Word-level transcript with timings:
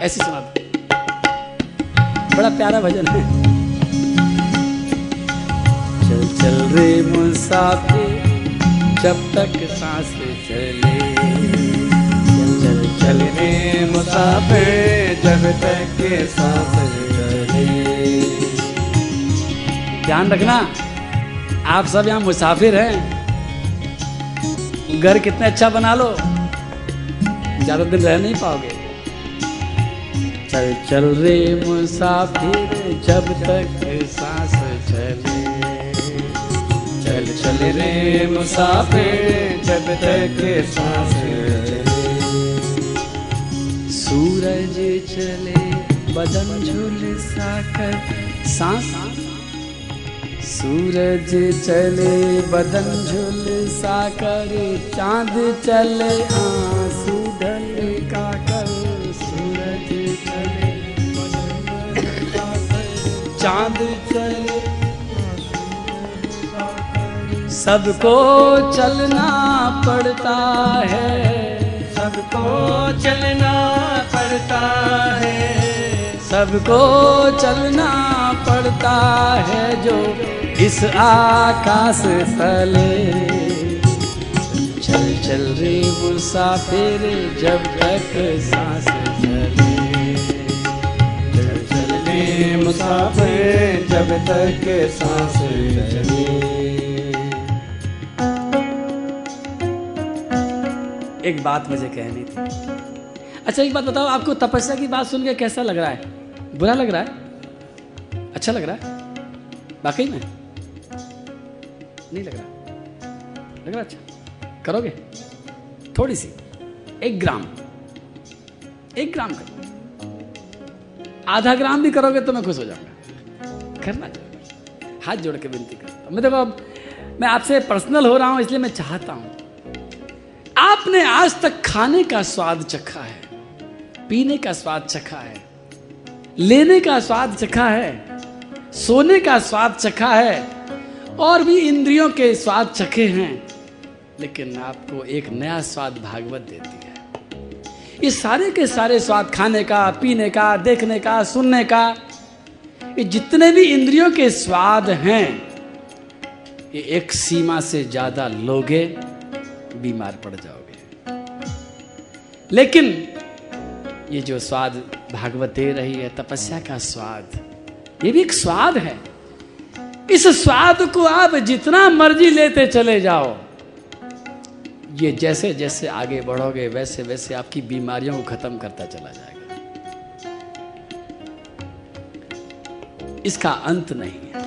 ऐसे 0.00 0.24
सुना 0.24 0.40
बड़ा 2.36 2.50
प्यारा 2.50 2.80
भजन 2.80 3.06
है। 3.06 3.20
चल 6.02 6.22
चल 6.38 6.56
रे 6.74 6.88
मुसाफिर, 7.02 8.10
जब 9.02 9.16
तक 9.34 9.52
सांस 9.72 10.10
चले 10.48 10.96
चल 12.62 12.80
चल 13.00 13.18
रे 13.36 13.52
मुसाफिर, 13.92 15.14
जब 15.24 15.42
तक 15.62 15.98
सांस 16.34 16.74
चले। 17.12 17.66
ध्यान 20.06 20.32
रखना, 20.32 20.56
आप 21.68 21.84
सब 21.86 22.04
यहाँ 22.08 22.20
मुसाफिर 22.20 22.72
हैं। 22.76 22.94
घर 25.00 25.18
कितने 25.20 25.46
अच्छा 25.46 25.68
बना 25.70 25.94
लो, 25.94 26.08
ज़्यादा 27.64 27.84
दिन 27.84 28.00
रह 28.00 28.18
नहीं 28.18 28.34
पाओगे। 28.34 28.71
चल 30.52 30.74
चल 30.90 31.04
रे 31.04 31.62
मुसाफिर, 31.66 33.02
जब 33.06 33.28
तक 33.42 33.84
सांस 34.06 34.52
चले। 34.88 35.44
चल 37.04 37.24
चल 37.42 37.64
रे 37.76 38.26
मुसाफिर, 38.26 39.62
जब 39.64 39.86
तक 40.02 40.36
सांस 40.74 41.14
सूरज 43.96 44.76
चले, 45.08 45.64
बदन 46.12 46.64
झूल 46.64 47.18
साकर, 47.18 47.98
सांस। 48.46 48.92
सूरज 50.44 51.30
चले, 51.66 52.40
बदन 52.40 52.92
झुल 53.06 53.68
साकर, 53.68 54.54
चाँद 54.96 55.62
चले 55.66 56.22
आँसू 56.22 56.71
चाँद 63.42 63.78
चले। 64.12 64.60
सबको 67.50 68.16
चलना 68.72 69.28
पड़ता 69.86 70.36
है। 70.86 71.32
सबको 71.94 72.44
चलना 73.00 73.54
पड़ता 74.14 74.60
है। 75.14 75.58
सबको 76.18 76.80
चलना 77.38 77.90
पड़ता 78.48 78.96
है 79.48 79.82
जो 79.82 79.98
इस 80.64 80.84
आकाश 80.84 82.00
तले। 82.38 83.02
चल 84.80 85.18
चल 85.26 85.44
रे 85.58 85.76
मुसाफिर 86.00 87.00
जब 87.42 87.64
तक 87.64 88.10
सांस 88.40 88.84
चले। 89.22 89.71
जब 92.72 94.08
तक 94.28 94.68
एक 101.26 101.42
बात 101.42 101.68
मुझे 101.68 101.88
कहनी 101.88 102.24
थी। 102.24 102.36
अच्छा 103.46 103.62
एक 103.62 103.74
बात 103.74 103.84
बताओ, 103.84 104.06
आपको 104.06 104.34
तपस्या 104.34 104.76
की 104.76 104.86
बात 104.86 105.06
सुन 105.06 105.24
के 105.24 105.34
कैसा 105.34 105.62
लग 105.62 105.76
रहा 105.76 105.90
है? 105.90 106.02
बुरा 106.58 106.74
लग 106.74 106.90
रहा 106.90 107.02
है? 107.02 107.08
अच्छा 108.32 108.52
लग 108.52 108.62
रहा 108.62 108.76
है? 108.76 108.80
बाकी 109.84 110.04
में? 110.04 110.20
नहीं 112.12 112.24
लग 112.24 112.34
रहा। 112.34 112.44
लग 113.66 113.72
रहा 113.72 113.80
अच्छा। 113.80 113.98
करोगे? 114.66 114.92
थोड़ी 115.98 116.16
सी। 116.16 116.28
एक 117.02 117.20
ग्राम। 117.20 117.44
एक 118.98 119.12
ग्राम 119.12 119.32
करो। 119.32 119.51
आधा 121.28 121.54
ग्राम 121.54 121.82
भी 121.82 121.90
करोगे 121.90 122.20
तो 122.20 122.32
मैं 122.32 122.42
खुश 122.42 122.58
हो 122.58 122.64
जाऊँगा। 122.64 123.80
करना 123.82 124.08
चाहिए 124.08 124.98
हाथ 125.04 125.16
जोड़ 125.18 125.36
के 125.36 125.48
विनती 125.48 125.76
करता 125.76 126.04
हूँ। 126.04 126.12
मैं 126.12 126.22
देखो 126.22 126.36
अब 126.36 126.56
मैं 127.20 127.28
आपसे 127.28 127.60
पर्सनल 127.62 128.06
हो 128.06 128.16
रहा 128.16 128.28
हूँ, 128.28 128.40
इसलिए 128.40 128.58
मैं 128.58 128.68
चाहता 128.70 129.12
हूँ। 129.12 129.30
आपने 130.58 131.02
आज 131.04 131.40
तक 131.42 131.60
खाने 131.64 132.02
का 132.04 132.22
स्वाद 132.24 132.62
चखा 132.64 133.00
है, 133.00 133.20
पीने 134.08 134.36
का 134.38 134.52
स्वाद 134.54 134.82
चखा 134.84 135.18
है, 135.18 135.36
लेने 136.40 136.78
का 136.80 136.98
स्वाद 137.00 137.34
चखा 137.36 137.68
है, 137.68 138.20
सोने 138.76 139.18
का 139.20 139.38
स्वाद 139.40 139.74
चखा 139.74 140.12
है, 140.14 140.46
और 141.18 141.44
भी 141.44 141.58
इंद्रियों 141.58 142.08
के 142.10 142.34
स्वाद 142.34 142.68
चखे 142.68 143.06
हैं, 143.08 143.42
लेकिन 144.20 144.56
आपको 144.58 145.04
एक 145.06 145.28
नया 145.30 145.60
स्वाद 145.62 145.98
भागवत 146.04 146.40
देती 146.50 146.76
है। 146.76 146.81
ये 148.02 148.10
सारे 148.10 148.50
के 148.50 148.66
सारे 148.66 148.98
स्वाद 149.00 149.30
खाने 149.30 149.62
का, 149.64 149.90
पीने 149.90 150.28
का, 150.30 150.56
देखने 150.56 150.98
का, 150.98 151.22
सुनने 151.22 151.62
का, 151.64 151.96
ये 152.98 153.04
जितने 153.04 153.50
भी 153.52 153.62
इंद्रियों 153.64 154.10
के 154.10 154.28
स्वाद 154.30 154.90
हैं, 154.90 155.26
ये 156.74 156.80
एक 156.96 157.12
सीमा 157.12 157.60
से 157.60 157.82
ज़्यादा 157.84 158.26
लोगे, 158.28 158.84
बीमार 159.76 160.18
पड़ 160.24 160.34
जाओगे। 160.34 160.76
लेकिन 162.50 162.84
ये 164.10 164.20
जो 164.20 164.38
स्वाद 164.38 164.82
भागवत 165.12 165.52
दे 165.56 165.72
रही 165.72 165.94
है, 165.94 166.08
तपस्या 166.16 166.60
का 166.60 166.78
स्वाद, 166.78 167.38
ये 168.04 168.12
भी 168.12 168.20
एक 168.20 168.32
स्वाद 168.32 168.78
है। 168.78 168.98
इस 170.10 170.26
स्वाद 170.42 170.82
को 170.90 171.04
आप 171.04 171.34
जितना 171.44 171.88
मर्ज़ी 171.90 172.30
लेते 172.30 172.66
चले 172.66 173.00
जाओ। 173.00 173.36
ये 174.92 175.12
जैसे 175.12 175.54
जैसे 175.54 175.86
आगे 175.86 176.20
बढ़ोगे, 176.20 176.68
वैसे 176.68 177.02
वैसे 177.02 177.34
आपकी 177.34 177.60
बीमारियों 177.62 178.16
को 178.16 178.22
खत्म 178.22 178.58
करता 178.58 178.84
चला 178.84 179.10
जाएगा। 179.10 179.56
इसका 183.26 183.50
अंत 183.50 183.92
नहीं 183.92 184.10
है। 184.10 184.42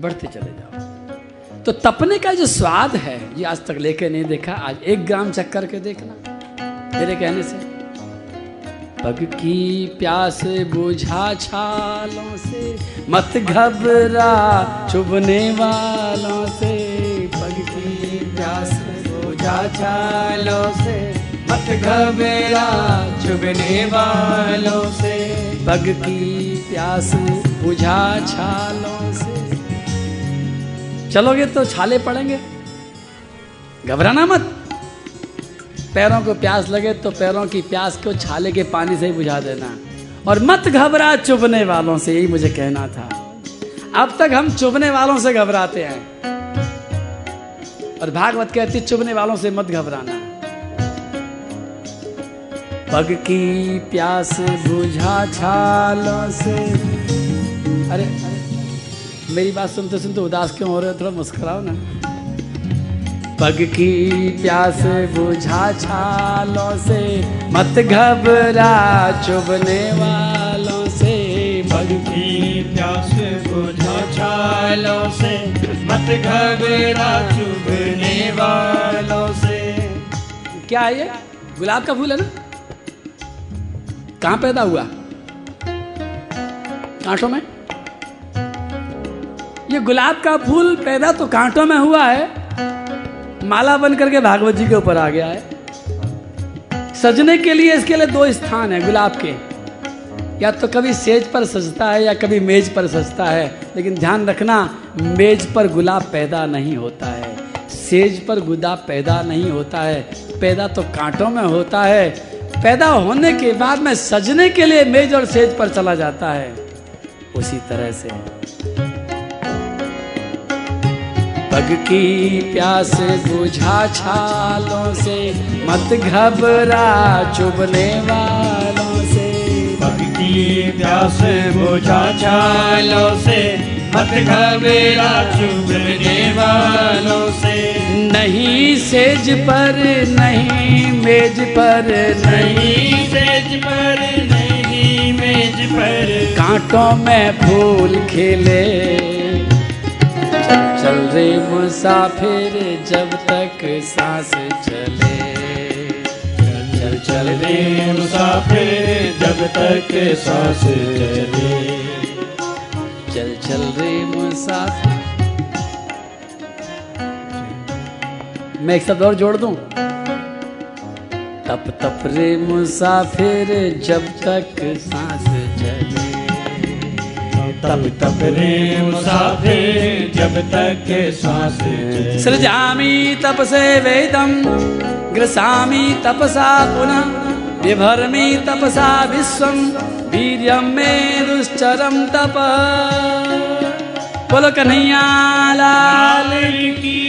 बढ़ते 0.00 0.26
चले 0.26 0.50
जाओ। 0.50 1.62
तो 1.62 1.72
तपने 1.72 2.18
का 2.18 2.32
जो 2.34 2.46
स्वाद 2.46 2.96
है, 2.96 3.18
ये 3.38 3.44
आज 3.44 3.64
तक 3.66 3.76
लेके 3.80 4.08
नहीं 4.08 4.24
देखा। 4.24 4.52
आज 4.52 4.82
एक 4.82 5.06
ग्राम 5.06 5.30
चक 5.30 5.52
करके 5.52 5.80
देखना, 5.80 6.14
मेरे 6.98 7.16
कहने 7.16 7.42
से। 7.42 7.56
पग 9.04 9.24
की 9.34 9.86
प्यास 9.98 10.40
बुझा 10.44 11.34
छालों 11.34 12.36
से, 12.36 12.78
मत 13.08 13.36
घबरा, 13.36 14.32
चुभने 14.92 15.50
वालों 15.50 16.46
से। 16.46 16.81
बुझा 19.42 19.62
छालों 19.68 20.64
से, 20.74 20.96
मत 21.50 21.70
घबरा 21.82 22.66
चुभने 23.22 23.84
वालों 23.84 24.82
से। 24.90 25.14
पग 25.66 25.88
की 26.02 26.56
प्यास 26.70 27.10
बुझा 27.62 28.20
छालों 28.26 29.12
से। 29.12 29.34
चलोगे 31.10 31.46
तो 31.46 31.64
छाले 31.64 31.98
पड़ेंगे। 31.98 32.38
घबराना 33.86 34.26
मत। 34.26 34.40
पैरों 35.94 36.20
को 36.20 36.34
प्यास 36.34 36.68
लगे 36.68 36.94
तो 36.94 37.10
पैरों 37.10 37.46
की 37.46 37.62
प्यास 37.62 37.96
को 37.96 38.12
छाले 38.12 38.52
के 38.52 38.62
पानी 38.62 38.96
से 38.96 39.06
ही 39.06 39.12
बुझा 39.12 39.40
देना। 39.40 39.76
और 40.30 40.42
मत 40.42 40.68
घबरा 40.68 41.16
चुभने 41.16 41.64
वालों 41.64 41.98
से, 41.98 42.14
यही 42.14 42.26
मुझे 42.26 42.48
कहना 42.48 42.86
था। 42.88 43.08
अब 43.96 44.16
तक 44.18 44.30
हम 44.34 44.50
चुभने 44.50 44.90
वालों 44.90 45.18
से 45.18 45.34
घबराते 45.34 45.84
हैं। 45.84 46.31
और 48.02 48.10
भागवत 48.10 48.52
कहती, 48.52 48.80
चुभने 48.80 49.12
वालों 49.12 49.36
से 49.36 49.50
मत 49.50 49.70
घबराना। 49.70 50.12
पग 52.92 53.12
की 53.12 53.78
प्यास 53.78 54.40
बुझा 54.40 55.26
छालों 55.26 56.30
से। 56.30 56.56
अरे 57.90 58.04
मेरी 59.34 59.52
बात 59.52 59.70
सुनते 59.70 59.98
सुनते 59.98 60.20
उदास 60.20 60.50
क्यों 60.50 60.70
हो 60.70 60.80
रहे 60.80 60.90
हो? 60.90 61.00
थोड़ा 61.00 61.10
मुस्कुराओ 61.10 61.60
ना। 61.62 61.72
पग 63.40 63.56
की 63.62 64.10
प्यास 64.28 64.82
बुझा 64.86 65.72
छालों 65.72 66.78
से। 66.78 67.26
मत 67.50 67.84
घबरा, 67.84 69.10
चुभने 69.22 69.92
वालों 69.92 70.41
प्यास 71.74 73.10
बुझा 73.46 74.00
छालों 74.12 75.10
से, 75.10 75.46
मत 75.84 76.08
घबरा 76.18 77.30
चुभने 77.30 78.30
वालों 78.30 79.34
से। 79.34 79.88
क्या 80.68 80.80
है 80.80 80.98
ये? 80.98 81.10
गुलाब 81.58 81.84
का 81.84 81.94
फूल 81.94 82.12
है 82.12 82.18
ना? 82.20 82.26
कहाँ 84.22 84.36
पैदा 84.38 84.62
हुआ? 84.62 84.86
कांटों 87.04 87.28
में? 87.28 87.42
ये 89.70 89.80
गुलाब 89.80 90.20
का 90.24 90.36
फूल 90.36 90.76
पैदा 90.76 91.12
तो 91.12 91.26
कांटों 91.26 91.66
में 91.66 91.76
हुआ 91.76 92.04
है। 92.04 92.28
माला 93.44 93.76
बन 93.76 93.94
करके 93.94 94.20
भागवत 94.20 94.54
जी 94.54 94.68
के 94.68 94.74
ऊपर 94.74 94.96
आ 94.96 95.08
गया 95.08 95.26
है। 95.26 95.42
सजने 96.94 97.38
के 97.38 97.54
लिए 97.54 97.74
इसके 97.74 97.96
लिए 97.96 98.06
दो 98.06 98.32
स्थान 98.32 98.72
है 98.72 98.86
गुलाब 98.86 99.10
के। 99.10 99.51
या 100.42 100.50
तो 100.50 100.68
कभी 100.68 100.92
सेज 100.94 101.26
पर 101.32 101.44
सजता 101.44 101.90
है 101.90 102.02
या 102.04 102.12
कभी 102.14 102.38
मेज 102.40 102.68
पर 102.74 102.86
सजता 102.86 103.24
है, 103.24 103.44
लेकिन 103.76 103.94
ध्यान 103.94 104.26
रखना, 104.26 104.56
मेज 105.00 105.44
पर 105.52 105.68
गुलाब 105.68 106.02
पैदा 106.02 106.44
नहीं 106.46 106.76
होता 106.76 107.06
है। 107.06 107.36
सेज 107.68 108.26
पर 108.26 108.40
गुलाब 108.40 108.84
पैदा 108.88 109.20
नहीं 109.22 109.50
होता 109.50 109.82
है। 109.82 110.00
पैदा 110.40 110.66
तो 110.68 110.82
कांटों 110.82 111.28
में 111.28 111.42
होता 111.42 111.82
है। 111.82 112.08
पैदा 112.62 112.86
होने 112.86 113.32
के 113.32 113.52
बाद 113.52 113.78
में 113.78 113.94
सजने 113.94 114.48
के 114.48 114.66
लिए 114.66 114.84
मेज 114.84 115.14
और 115.14 115.24
सेज 115.26 115.56
पर 115.58 115.68
चला 115.68 115.94
जाता 115.94 116.32
है। 116.32 116.52
उसी 117.36 117.56
तरह 117.68 117.90
से। 117.92 118.08
पग 121.50 121.74
की 121.88 122.40
प्यास 122.52 122.94
बुझा 123.28 123.86
छालों 123.94 124.94
से 124.94 125.18
मत 125.66 125.98
घबरा, 125.98 126.88
चुभने 127.32 127.88
वालों 128.00 128.91
की 130.22 130.70
प्यास 130.70 131.18
बुझा 131.56 132.02
छालों 132.18 133.10
से 133.20 133.40
मत 133.94 134.12
घबरा 134.24 135.12
चुभने 135.32 136.16
वालों 136.32 137.26
से। 137.32 137.56
नहीं 138.12 138.76
सेज 138.76 139.30
पर 139.48 139.80
नहीं 140.10 140.92
मेज 141.00 141.40
पर 141.56 141.90
नहीं 142.20 142.22
नहीं 142.26 143.06
सेज 143.06 143.56
पर 143.64 144.00
नहीं 144.32 145.12
मेज 145.12 145.60
पर। 145.72 146.14
कांटों 146.38 146.90
में 146.96 147.38
फूल 147.38 147.98
खिले। 148.10 148.64
चल 150.82 150.98
रे 151.14 151.28
मुसाफिर 151.48 152.52
जब 152.90 153.14
तक 153.26 153.58
सांस 153.84 154.30
चले। 154.66 155.51
चल 157.06 157.28
चल 157.42 157.92
मुसाफिर 157.92 158.86
जब 159.20 159.40
तक 159.54 159.88
सांस 160.18 160.60
चले 160.96 161.50
चल 163.14 163.34
चल 163.46 163.62
रे 163.78 163.92
मुसाफिर। 164.04 165.00
मैं 168.60 168.74
एक 168.76 168.82
शब्द 168.82 169.02
और 169.02 169.14
जोड़ 169.14 169.36
दूँ? 169.36 169.54
तप 171.48 171.64
तप 171.82 172.02
रे 172.06 172.36
मुसाफिर 172.36 173.48
जब 173.86 174.06
तक 174.22 174.62
सांस 174.84 175.24
चले 175.60 176.06
तब 177.62 177.82
तब 178.02 178.22
रे 178.38 178.54
मुसाफिर 178.82 180.12
जब 180.14 180.40
तक 180.54 180.86
सांस 181.20 181.58
चले 181.58 182.18
सृजामि 182.22 182.94
तपसे 183.24 183.64
वेदम 183.80 184.40
ग्रसामि 185.14 185.84
तपसा 186.04 186.50
पुनः 186.66 187.04
विभर्मि 187.62 188.26
तपसा 188.46 188.88
विश्वम 189.10 189.58
वीर्यम 190.10 190.64
मे 190.76 190.92
दुश्चरम 191.26 191.96
तप। 192.06 192.34
बोलो 194.32 194.50
कन्हैया 194.50 195.02
लाल 195.54 196.30
की 196.76 197.00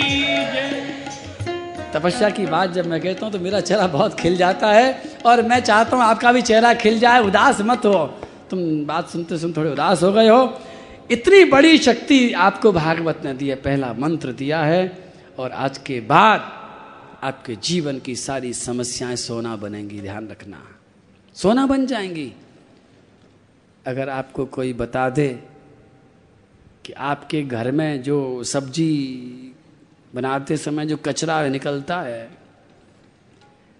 तपस्या 1.94 2.30
की 2.30 2.46
बात 2.46 2.72
जब 2.74 2.86
मैं 2.88 3.00
कहता 3.02 3.26
हूँ 3.26 3.34
तो 3.34 3.40
मेरा 3.40 3.60
चेहरा 3.60 3.88
बहुत 3.88 4.20
खिल 4.20 4.36
जाता 4.38 4.68
है 4.70 4.88
और 5.26 5.42
मैं 5.42 5.60
चाहता 5.62 5.96
हूँ 5.98 6.04
आपका 6.04 6.32
भी 6.32 6.42
चेहरा 6.42 6.74
खिल 6.74 7.00
जाए 7.00 7.20
उदास 7.22 7.62
मत 7.62 7.86
हो। 7.86 8.06
तुम 8.50 8.60
बात 8.86 9.10
सुनते 9.10 9.38
सुनते 9.38 9.60
थोड़े 9.60 9.72
उदास 9.72 10.04
हो 10.04 10.12
गए 10.12 10.28
हो। 10.30 10.42
इतनी 11.12 11.44
बड़ी 11.46 11.78
शक्ति 11.78 12.32
आपको 12.34 12.72
भागवत 12.72 13.22
ने 13.26 13.34
दी 13.34 13.48
है 13.48 13.56
पहला 13.62 13.94
मंत्र 14.00 14.32
दिया 14.34 14.60
है 14.64 14.82
और 15.40 15.52
आज 15.52 15.78
के 15.78 16.00
बाद 16.10 16.52
आपके 17.24 17.56
जीवन 17.56 18.00
की 18.00 18.16
सारी 18.16 18.54
समस्याएँ 18.54 19.16
सोना 19.16 19.56
बनेंगी, 19.56 20.02
ध्यान 20.02 20.28
रखना। 20.28 20.58
सोना 21.36 21.66
बन 21.66 21.86
जाएँगी। 21.86 22.34
अगर 23.88 24.10
आपको 24.10 24.46
कोई 24.46 24.74
बता 24.74 25.10
दे 25.10 25.40
कि 26.86 26.94
आपके 26.94 27.44
घर 27.44 27.72
में 27.72 28.04
जो 28.04 28.44
सब्ज़ी 28.44 29.22
बनाते 30.16 30.58
समय 30.58 30.86
जो 30.86 30.98
कचरा 30.98 31.48
निकलता 31.48 32.02
है, 32.02 32.30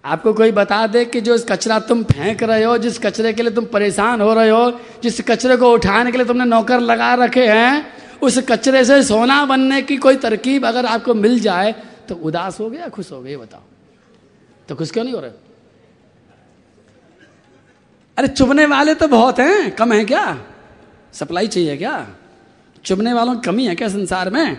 आपको 0.04 0.32
कोई 0.32 0.52
बता 0.52 0.86
दे 0.86 1.04
कि 1.04 1.20
जो 1.20 1.34
इस 1.34 1.44
कचरा 1.44 1.80
तुम 1.80 2.04
फेंक 2.04 2.42
रहे 2.42 2.64
हो, 2.64 2.78
जिस 2.78 2.98
कचरे 2.98 3.32
के 3.32 3.42
लिए 3.42 3.52
तुम 3.52 3.64
परेशान 3.64 4.20
हो 4.20 4.34
रहे 4.34 4.50
हो, 4.50 4.80
जिस 5.02 5.20
कचरे 5.20 5.56
को 5.56 5.72
उठाने 5.72 6.12
के 6.12 6.18
लिए 6.18 6.26
तुमने 6.26 6.44
नौकर 6.44 6.80
लगा 6.80 7.14
रखे 7.14 7.46
हैं, 7.46 7.86
उस 8.22 8.38
कचरे 8.38 8.84
से 8.84 9.02
सोना 9.02 9.44
बनने 9.44 9.82
की 9.82 9.96
कोई 9.96 10.16
तरकीब 10.16 10.66
अगर 10.66 10.86
आपको 10.86 11.14
मिल 11.14 11.40
जाए 11.40 11.74
तो 12.08 12.14
उदास 12.14 12.60
हो 12.60 12.70
गया, 12.70 12.88
खुश 12.88 13.12
हो 13.12 13.22
गए 13.22 13.36
बताओ। 13.36 13.60
तो 14.68 14.74
खुश 14.74 14.90
क्यों 14.90 15.04
नहीं 15.04 15.14
हो 15.14 15.20
रहे? 15.20 15.30
अरे, 18.18 18.28
चुभने 18.28 18.66
वाले 18.66 18.94
तो 18.94 19.08
बहुत 19.08 19.38
हैं, 19.38 19.70
कम 19.70 19.92
है 19.92 20.04
क्या? 20.04 20.46
सप्लाई 21.12 21.46
चाहिए 21.46 21.76
क्या? 21.76 22.08
चुभने 22.84 23.12
वालों 23.12 23.34
की 23.34 23.40
कमी 23.40 23.66
है 23.66 23.74
क्या 23.74 23.88
संसार 23.88 24.30
में? 24.30 24.58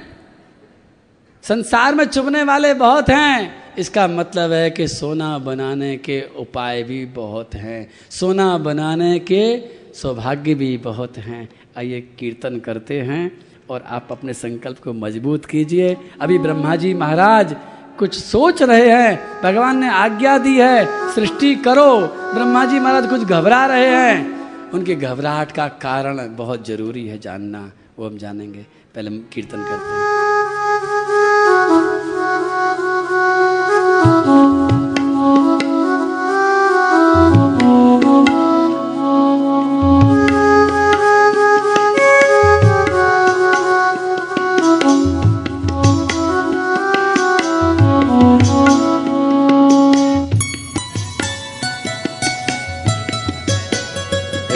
संसार 1.43 1.95
में 1.95 2.05
चुभने 2.05 2.43
वाले 2.43 2.73
बहुत 2.73 3.09
हैं, 3.09 3.65
इसका 3.75 4.07
मतलब 4.07 4.51
है 4.51 4.71
कि 4.71 4.87
सोना 4.87 5.37
बनाने 5.37 5.97
के 5.97 6.23
उपाय 6.37 6.83
भी 6.83 7.05
बहुत 7.05 7.55
हैं। 7.55 7.91
सोना 8.11 8.57
बनाने 8.57 9.19
के 9.19 9.61
सौभाग्य 9.93 10.53
भी 10.53 10.77
बहुत 10.77 11.17
हैं। 11.17 11.49
आइए 11.77 12.01
कीर्तन 12.01 12.59
करते 12.59 13.01
हैं। 13.01 13.45
और 13.69 13.83
आप 13.87 14.07
अपने 14.11 14.33
संकल्प 14.33 14.83
को 14.83 14.93
मज़बूत 14.93 15.45
कीजिए। 15.45 15.97
अभी 16.21 16.37
ब्रह्मा 16.37 16.75
जी 16.75 16.93
महाराज 16.93 17.55
कुछ 17.99 18.19
सोच 18.19 18.63
रहे 18.63 18.89
हैं। 18.89 19.19
भगवान 19.43 19.77
ने 19.77 19.89
आज्ञा 19.89 20.37
दी 20.37 20.57
है, 20.57 21.11
सृष्टि 21.11 21.55
करो। 21.55 22.07
ब्रह्मा 22.07 22.65
जी 22.65 22.79
महाराज 22.79 23.09
कुछ 23.09 23.21
घबरा 23.21 23.65
रहे 23.65 23.87
हैं। 23.87 24.35
उनके 24.71 24.95
घबराहट 24.95 25.51
का 25.51 25.67
कारण 25.67 26.35
बहुत 26.35 26.67
ज़रूरी 26.67 27.07
है 27.07 27.19
जानना, 27.19 27.71
वो 27.99 28.07
हम 28.07 28.17
जानेंगे। 28.17 28.65
पहले 28.95 29.09
हम 29.09 29.25
कीर्तन 29.33 29.57
करते 29.57 29.73
हैं। 29.73 30.15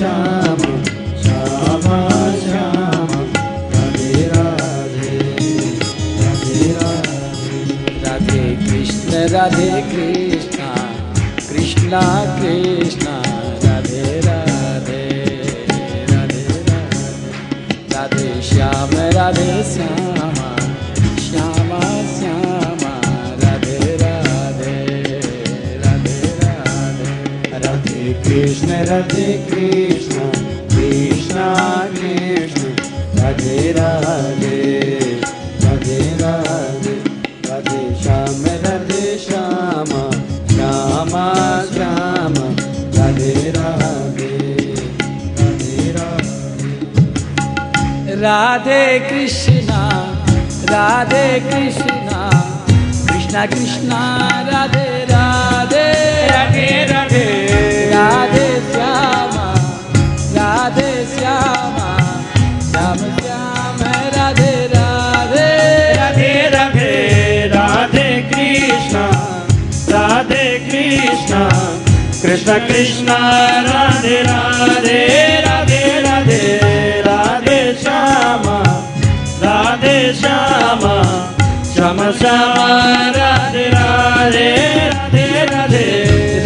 राधे 0.00 0.51
राधे 28.88 29.26
कृष्ण 29.50 30.22
कृष्ण 30.72 31.42
कृष्ण, 31.94 32.62
राधे 33.18 33.72
राधे 33.72 34.56
राधे 35.64 35.98
राधे 36.20 36.94
राधे 37.48 37.82
श्याम 38.02 38.42
राधे 38.64 39.04
श्याम, 39.18 39.92
श्यामा, 40.54 41.26
श्याम, 41.74 42.34
राधे 42.96 43.34
राधे 43.56 44.32
राधे 45.38 45.92
राधे। 45.92 46.70
राधे 48.22 48.84
कृष्णा 49.08 49.80
राधे 50.72 51.28
कृष्णा 51.40 52.30
कृष्णा 53.06 53.46
कृष्णा, 53.46 54.02
राधे 54.50 54.86
राधे 55.04 55.86
राधे 56.84 58.31
राधे 58.76 59.46
राधे 60.36 61.06
श्यामा 61.06 61.16
राधे 61.16 61.18
श्यामा 61.18 61.88
श्याम 62.70 62.96
श्याम 62.96 63.80
राधे 64.16 64.66
राधे। 64.66 65.48
राधे 65.96 66.32
राधे 66.48 67.46
राधे 67.54 68.08
कृष्ण 68.32 68.96
राधे 69.92 70.46
कृष्ण 70.70 71.48
कृष्ण 72.22 72.58
कृष्ण 72.58 73.12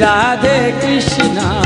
राधे 0.01 1.66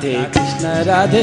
राधे 0.00 0.12
कृष्ण 0.34 0.68
राधे 0.84 1.22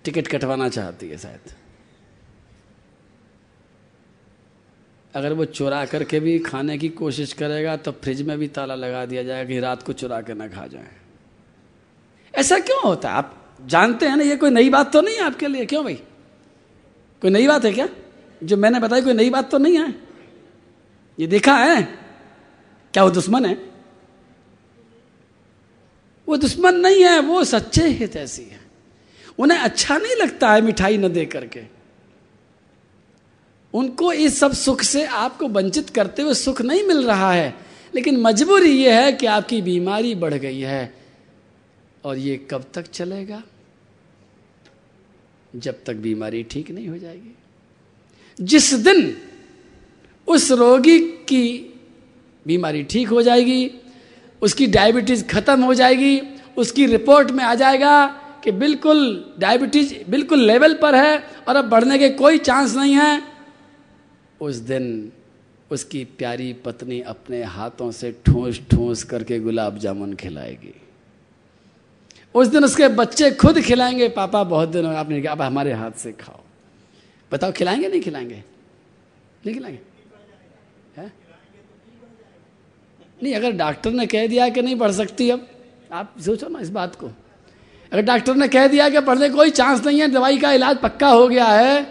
टिकट 0.05 0.27
कटवाना 0.27 0.69
चाहती 0.69 1.09
है 1.09 1.19
शायद। 1.19 1.53
अगर 5.15 5.33
वो 5.33 5.45
चुरा 5.45 5.85
करके 5.85 6.21
भी 6.21 6.39
खाने 6.39 6.77
की 6.79 6.89
कोशिश 6.89 7.33
करेगा 7.33 7.77
तो 7.77 7.93
फ्रिज 7.93 8.23
में 8.23 8.37
भी 8.39 8.49
ताला 8.49 8.75
लगा 8.75 9.05
दिया 9.07 9.23
जाएगा 9.23 9.49
कि 9.49 9.59
रात 9.61 9.83
को 9.83 9.93
चुरा 9.93 10.21
के 10.21 10.35
ना 10.35 10.49
खा 10.49 10.67
जाए। 10.67 11.04
ऐसा 12.35 12.59
क्यों 12.59 12.83
होता 12.83 13.09
है? 13.09 13.15
आप 13.15 13.57
जानते 13.67 14.07
हैं 14.07 14.17
ना, 14.17 14.25
ये 14.25 14.37
कोई 14.37 14.51
नई 14.51 14.71
बात 14.71 14.93
तो 14.93 15.01
नहीं 15.01 15.15
है 15.15 15.23
आपके 15.23 15.47
लिए? 15.47 15.67
क्यों 15.67 15.85
भाई? 15.85 15.95
कोई 17.23 17.31
नई 17.31 17.49
बात 17.49 17.65
है 17.65 17.73
क्या? 17.73 17.89
जो 18.45 18.57
मैंने 18.57 18.81
बताई, 18.81 19.03
कोई 19.03 19.13
नई 19.13 19.31
बात 19.31 19.51
तो 19.51 19.59
नहीं 19.59 19.79
है? 19.79 19.95
ये 21.21 21.27
देखा 21.27 21.57
है? 21.57 21.83
क्या 22.93 23.05
वो 23.05 23.11
दुश्मन 23.11 23.47
है? 23.47 23.75
वो 26.29 26.37
दुश्मन 26.37 26.75
नहीं 26.75 27.05
है, 27.05 27.21
वो 27.21 27.45
सच्चे 27.45 27.89
हित 27.89 28.17
ऐसी 28.17 28.43
है। 28.43 28.61
उन्हें 29.39 29.59
अच्छा 29.59 29.99
नहीं 29.99 30.17
लगता 30.17 30.53
है 30.53 30.61
मिठाई 30.61 30.99
न 30.99 31.09
दे 31.09 31.25
करके। 31.25 31.63
उनको 33.75 34.13
इस 34.13 34.41
सब 34.41 34.53
सुख 34.53 34.83
से 34.83 35.07
आपको 35.07 35.49
वंचित 35.49 35.91
करते 35.91 36.23
हुए 36.23 36.35
सुख 36.35 36.63
नहीं 36.63 36.83
मिल 36.83 37.07
रहा 37.07 37.33
है। 37.33 37.55
लेकिन 37.95 38.21
मजबूरी 38.21 38.85
यह 38.85 38.99
है 38.99 39.13
कि 39.13 39.27
आपकी 39.27 39.63
बीमारी 39.63 40.15
बढ़ 40.15 40.35
गई 40.35 40.61
है। 40.61 41.04
और 42.05 42.19
ये 42.19 42.37
कब 42.51 42.65
तक 42.75 42.87
चलेगा? 42.87 43.43
जब 45.57 45.85
तक 45.87 45.95
बीमारी 45.97 46.43
ठीक 46.43 46.71
नहीं 46.71 46.89
हो 46.89 46.99
जाएगी। 46.99 47.35
जिस 48.39 48.73
दिन 48.75 49.17
उस 50.29 50.51
रोगी 50.53 50.99
की 51.01 51.73
बीमारी 52.47 52.83
ठीक 52.83 53.09
हो 53.09 53.23
जाएगी, 53.23 53.71
उसकी 54.43 54.67
डायबिटीज़ 54.67 55.25
खत्म 55.25 55.63
हो 55.63 55.75
जाएगी, 55.75 56.21
उसकी 56.57 56.87
रिपोर्ट 56.87 57.31
में 57.31 57.45
आ 57.45 57.55
जाएगा 57.55 58.07
कि 58.45 58.51
बिल्कुल 58.53 59.35
डायबिटीज़ 59.39 59.95
बिल्कुल 60.11 60.41
लेवल 60.41 60.75
पर 60.75 60.95
है 60.95 61.17
और 61.49 61.57
अब 61.57 61.69
बढ़ने 61.69 61.99
के 61.99 62.11
कोई 62.11 62.39
चांस 62.39 62.77
नहीं 62.77 62.95
है, 62.95 63.23
उस 64.41 64.57
दिन 64.57 65.13
उसकी 65.71 66.05
प्यारी 66.19 66.53
पत्नी 66.65 67.01
अपने 67.01 67.43
हाथों 67.43 67.91
से 67.93 68.13
ठूस 68.27 68.61
ठूस 68.71 69.03
करके 69.05 69.39
गुलाब 69.41 69.79
जामुन 69.79 70.15
खिलाएगी। 70.15 70.75
उस 72.35 72.49
दिन 72.49 72.65
उसके 72.65 72.89
बच्चे 72.91 73.31
खुद 73.31 73.61
खिलाएँगे, 73.61 74.09
पापा, 74.09 74.43
बहुत 74.45 74.69
दिन 74.69 74.87
आपने 74.87 75.21
कहा, 75.23 75.33
अब 75.33 75.43
हमारे 75.43 75.73
हाथ 75.73 75.91
से 75.93 76.13
खाओ। 76.13 76.41
बताओ, 77.33 77.53
खिलाएँगे, 77.53 77.89
नहीं 77.89 78.01
खिलाएँगे? 78.01 78.43
नहीं 79.47 79.55
खिलाएँगे? 79.55 79.81
नहीं, 83.23 83.35
अगर 83.35 83.53
डॉक्टर 83.53 83.91
ने 83.91 84.07
कह 84.07 84.27
दिया 84.27 84.49
कि 84.49 84.63
नहीं 84.63 84.77
पढ़ 84.77 84.91
सकती 84.93 85.29
अब, 85.31 85.47
आप 85.93 86.15
सोचो 86.21 86.49
ना 86.49 86.61
इस 86.61 86.71
बात 86.71 86.95
को। 86.95 87.07
अगर 87.07 88.03
डॉक्टर 88.03 88.35
ने 88.35 88.49
कह 88.49 88.67
दिया 88.67 88.89
कि 88.89 89.01
पढ़ने 89.01 89.29
कोई 89.31 89.51
चांस 89.51 89.85
नहीं 89.87 90.01
है, 90.01 90.09
दवाई 90.09 90.39
का 90.39 90.53
इलाज 90.53 90.79
पक्का 90.79 91.09
हो 91.09 91.29
गया 91.29 91.47
है 91.47 91.87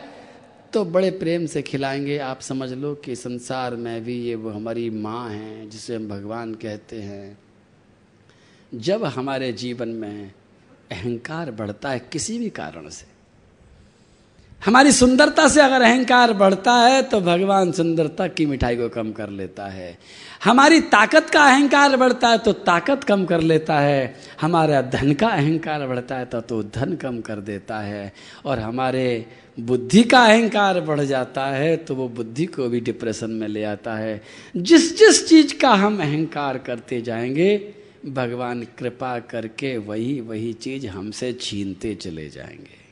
तो 0.74 0.84
बड़े 0.86 1.10
प्रेम 1.12 1.46
से 1.46 1.62
खिलाएँगे। 1.62 2.18
आप 2.18 2.40
समझ 2.42 2.72
लो 2.74 2.94
कि 2.96 3.16
संसार 3.16 3.76
में 3.76 4.04
भी 4.04 4.16
ये 4.20 4.36
वो 4.36 4.50
हमारी 4.50 4.90
माँ 4.90 5.30
हैं, 5.30 5.70
जिसे 5.70 5.96
हम 5.96 6.08
भगवान 6.08 6.54
कहते 6.54 7.02
हैं। 7.02 7.38
जब 8.74 9.04
हमारे 9.06 9.52
जीवन 9.54 9.88
में 9.88 10.32
अहंकार 10.92 11.52
बढ़ता 11.52 11.90
है 11.90 12.00
किसी 12.12 12.38
भी 12.38 12.50
कारण 12.50 12.90
से, 12.90 13.06
हमारी 14.66 14.92
सुंदरता 14.92 15.48
से 15.48 15.62
अगर 15.62 15.82
अहंकार 15.82 16.34
बढ़ता 16.34 16.74
है 16.74 17.02
तो 17.02 17.20
भगवान 17.22 17.72
सुंदरता 17.72 18.28
की 18.28 18.46
मिठाई 18.46 18.76
को 18.76 18.88
कम 18.90 19.12
कर 19.12 19.30
लेता 19.30 19.66
है। 19.68 19.98
हमारी 20.44 20.80
ताकत 20.82 21.30
का 21.30 21.44
अहंकार 21.44 21.98
बढ़ता 21.98 22.30
है 22.30 22.38
तो 22.38 22.54
ताकत 22.54 23.04
कम 23.04 23.26
कर 23.26 23.42
लेता 23.42 23.80
है। 23.80 24.16
हमारा 24.42 24.82
धन 24.82 25.14
का 25.14 25.28
अहंकार 25.28 25.88
बढ़ता 25.88 26.18
है 26.18 26.26
तो 26.26 26.42
तो 26.42 26.64
धन 26.64 26.96
कम 26.96 27.20
कर 27.22 27.36
देता 27.36 27.80
है। 27.80 28.14
और 28.46 28.60
हमारे 28.60 29.26
बुद्धि 29.60 30.04
का 30.04 30.24
अहंकार 30.26 30.82
बढ़ 30.82 31.00
जाता 31.00 31.46
है 31.46 31.76
तो 31.78 31.96
वो 31.96 32.08
बुद्धि 32.10 32.46
को 32.46 32.70
भी 32.70 32.80
डिप्रेशन 32.80 33.32
में 33.32 33.48
ले 33.48 33.64
आता 33.64 33.96
है। 33.96 34.22
जिस 34.58 34.98
जिस 35.00 35.28
चीज़ 35.30 35.56
का 35.60 35.70
हम 35.70 36.02
अहंकार 36.02 36.58
करते 36.58 37.02
जाएँगे 37.02 37.58
भगवान 38.06 38.64
कृपा 38.64 39.20
करके 39.20 39.78
वही 39.78 40.22
वही 40.22 40.54
चीज़ 40.54 40.88
हमसे 40.88 41.34
छीनते 41.34 41.96
चले 41.96 42.30
जाएँगे। 42.30 42.84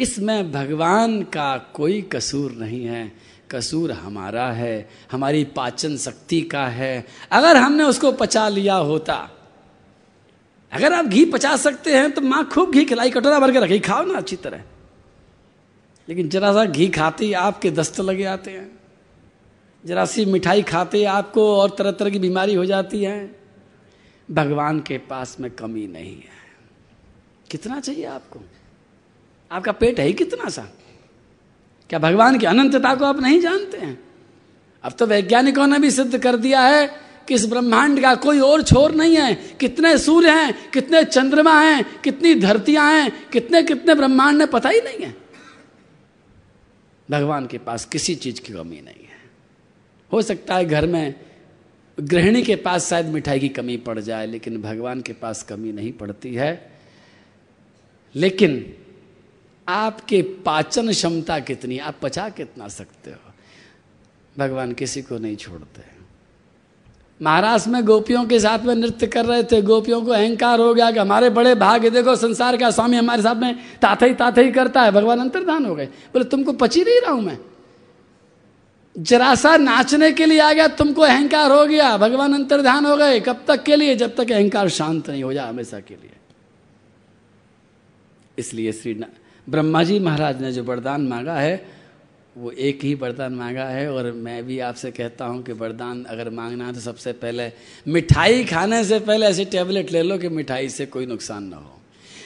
इसमें 0.00 0.52
भगवान 0.52 1.22
का 1.22 1.58
कोई 1.58 2.02
कसूर 2.02 2.52
नहीं 2.52 2.84
है। 2.84 3.12
कसूर 3.50 3.92
हमारा 3.92 4.52
है, 4.52 4.90
हमारी 5.12 5.44
पाचन 5.44 5.96
शक्ति 5.96 6.40
का 6.40 6.66
है। 6.66 7.06
अगर 7.32 7.56
हमने 7.56 7.84
उसको 7.84 8.12
पचा 8.12 8.48
लिया 8.48 8.74
होता, 8.74 9.30
अगर 10.72 10.92
आप 10.92 11.04
घी 11.04 11.24
पचा 11.24 11.56
सकते 11.56 11.96
हैं 11.96 12.10
तो 12.10 12.20
माँ 12.20 12.48
खूब 12.48 12.70
घी 12.70 12.84
खिलाई, 12.84 13.10
कटोरा 13.10 13.38
भर 13.38 13.52
के 13.52 13.60
रखी 13.60 13.78
खाओ 13.78 14.04
ना 14.04 14.14
अच्छी 14.14 14.36
तरह। 14.36 14.62
लेकिन 16.08 16.28
जरा 16.28 16.52
सा 16.52 16.64
घी 16.64 16.88
खाते 16.88 17.24
ही 17.24 17.32
आपके 17.32 17.70
दस्त 17.70 18.00
लगे 18.00 18.24
आते 18.24 18.50
हैं। 18.50 18.78
जरा 19.86 20.04
सी 20.04 20.24
मिठाई 20.24 20.62
खाते 20.62 21.04
आपको 21.04 21.56
और 21.56 21.70
तरह 21.70 21.90
तरह 21.90 22.10
की 22.10 22.18
बीमारी 22.18 22.54
हो 22.54 22.64
जाती 22.64 23.02
है। 23.02 23.39
भगवान 24.32 24.80
के 24.80 24.98
पास 24.98 25.36
में 25.40 25.50
कमी 25.50 25.86
नहीं 25.86 26.16
है। 26.16 26.40
कितना 27.50 27.80
चाहिए 27.80 28.04
आपको? 28.04 28.40
आपका 29.52 29.72
पेट 29.72 30.00
है 30.00 30.06
ही 30.06 30.12
कितना 30.12 30.48
सा? 30.48 30.62
क्या 31.90 31.98
भगवान 31.98 32.38
की 32.38 32.46
अनंतता 32.46 32.94
को 32.94 33.04
आप 33.04 33.20
नहीं 33.20 33.40
जानते 33.40 33.78
हैं? 33.78 34.04
अब 34.82 34.92
तो 34.92 35.06
वैज्ञानिकों 35.06 35.66
ने 35.66 35.78
भी 35.78 35.90
सिद्ध 35.90 36.18
कर 36.18 36.36
दिया 36.36 36.60
है 36.60 36.86
कि 37.28 37.34
इस 37.34 37.46
ब्रह्मांड 37.46 38.02
का 38.02 38.14
कोई 38.14 38.38
और 38.38 38.62
छोर 38.62 38.94
नहीं 38.94 39.16
है। 39.16 39.34
कितने 39.34 39.98
सूर्य 39.98 40.30
हैं, 40.30 40.70
कितने 40.70 41.04
चंद्रमा 41.04 41.60
हैं, 41.60 42.00
कितनी 42.00 42.34
धरतियाँ 42.34 42.92
हैं, 42.92 43.28
कितने 43.28 43.62
कितने 43.62 43.94
ब्रह्मांड 43.94 44.38
ने 44.38 44.46
पता 44.46 44.68
ही 44.68 44.80
नहीं 44.80 44.98
है। 44.98 45.16
भगवान 47.10 47.46
के 47.46 47.58
पास 47.58 47.84
किसी 47.84 48.14
चीज़ 48.14 48.40
की 48.40 48.52
कमी 48.52 48.80
नहीं 48.80 49.04
है। 49.04 49.30
हो 50.12 50.22
सकता 50.22 50.56
है 50.56 50.64
घर 50.64 50.86
में 50.86 51.29
गृहिणी 52.00 52.42
के 52.42 52.56
पास 52.56 52.90
शायद 52.90 53.06
मिठाई 53.06 53.38
की 53.38 53.48
कमी 53.48 53.76
पड़ 53.76 53.98
जाए, 53.98 54.26
लेकिन 54.26 54.62
भगवान 54.62 55.00
के 55.00 55.12
पास 55.12 55.42
कमी 55.42 55.72
नहीं 55.72 55.92
पड़ती 55.92 56.34
है। 56.34 56.72
लेकिन 58.14 58.74
आपके 59.68 60.22
पाचन 60.22 60.90
क्षमता 60.90 61.38
कितनी, 61.38 61.78
आप 61.78 61.96
पचा 62.02 62.28
कितना 62.28 62.68
सकते 62.68 63.10
हो? 63.10 63.32
भगवान 64.38 64.72
किसी 64.72 65.02
को 65.02 65.18
नहीं 65.18 65.36
छोड़ते। 65.36 66.00
महाराष्ट्र 67.22 67.70
में 67.70 67.84
गोपियों 67.84 68.24
के 68.24 68.40
साथ 68.40 68.58
में 68.58 68.74
नृत्य 68.74 69.06
कर 69.06 69.26
रहे 69.26 69.42
थे, 69.42 69.62
गोपियों 69.62 70.02
को 70.02 70.10
अहंकार 70.10 70.60
हो 70.60 70.74
गया 70.74 70.90
कि 70.90 70.98
हमारे 70.98 71.30
बड़े 71.30 71.54
भाग्य, 71.54 71.90
देखो 71.90 72.16
संसार 72.16 72.56
का 72.56 72.70
स्वामी 72.70 72.96
हमारे 72.96 73.22
साथ 73.22 73.34
में 73.34 73.58
ताथा 73.82 74.06
ही 74.06 74.14
ताथे 74.14 74.42
ही 74.42 74.52
करता 74.52 74.82
है। 74.82 74.92
भगवान 74.92 75.20
अंतर्धान 75.20 75.64
हो 75.64 75.74
गए। 75.74 75.86
बोले, 75.86 76.24
तुमको 76.24 76.52
पची 76.52 76.80
नहीं 76.80 77.00
रहा 77.00 77.10
हूँ 77.10 77.22
मैं? 77.22 77.38
जरा 79.00 79.34
सा 79.34 79.56
नाचने 79.56 80.12
के 80.12 80.26
लिए 80.26 80.40
आ 80.40 80.52
गया, 80.52 80.66
तुमको 80.68 81.02
अहंकार 81.02 81.50
हो 81.52 81.64
गया, 81.66 81.96
भगवान 81.96 82.34
अंतर्ध्यान 82.34 82.86
हो 82.86 82.96
गए, 82.96 83.20
कब 83.20 83.44
तक 83.48 83.62
के 83.62 83.76
लिए? 83.76 83.94
जब 83.96 84.14
तक 84.16 84.32
अहंकार 84.32 84.68
शांत 84.68 85.10
नहीं 85.10 85.22
हो 85.22 85.32
जाए 85.32 85.48
हमेशा 85.48 85.80
के 85.80 85.94
लिए। 85.94 86.10
इसलिए 88.38 88.72
श्री 88.72 88.94
ब्रह्मा 89.46 89.82
जी 89.82 89.98
महाराज 89.98 90.42
ने 90.42 90.52
जो 90.52 90.64
वरदान 90.64 91.06
मांगा 91.06 91.34
है, 91.34 91.80
वो 92.36 92.50
एक 92.50 92.84
ही 92.84 92.94
वरदान 92.94 93.32
मांगा 93.32 93.64
है, 93.64 93.90
और 93.92 94.12
मैं 94.12 94.44
भी 94.46 94.58
आपसे 94.58 94.90
कहता 94.90 95.24
हूँ 95.24 95.42
कि 95.42 95.52
वरदान 95.52 96.04
अगर 96.04 96.30
मांगना 96.30 96.66
है 96.66 96.72
तो 96.72 96.80
सबसे 96.80 97.12
पहले 97.12 97.50
मिठाई 97.88 98.44
खाने 98.44 98.84
से 98.84 98.98
पहले 99.00 99.26
ऐसी 99.26 99.44
टेबलेट 99.44 99.92
ले 99.92 100.02
लो 100.02 100.18
कि 100.18 100.28
मिठाई 100.28 100.68
से 100.68 100.86
कोई 100.86 101.06
नुकसान 101.06 101.44
ना 101.44 101.56
हो। 101.56 101.79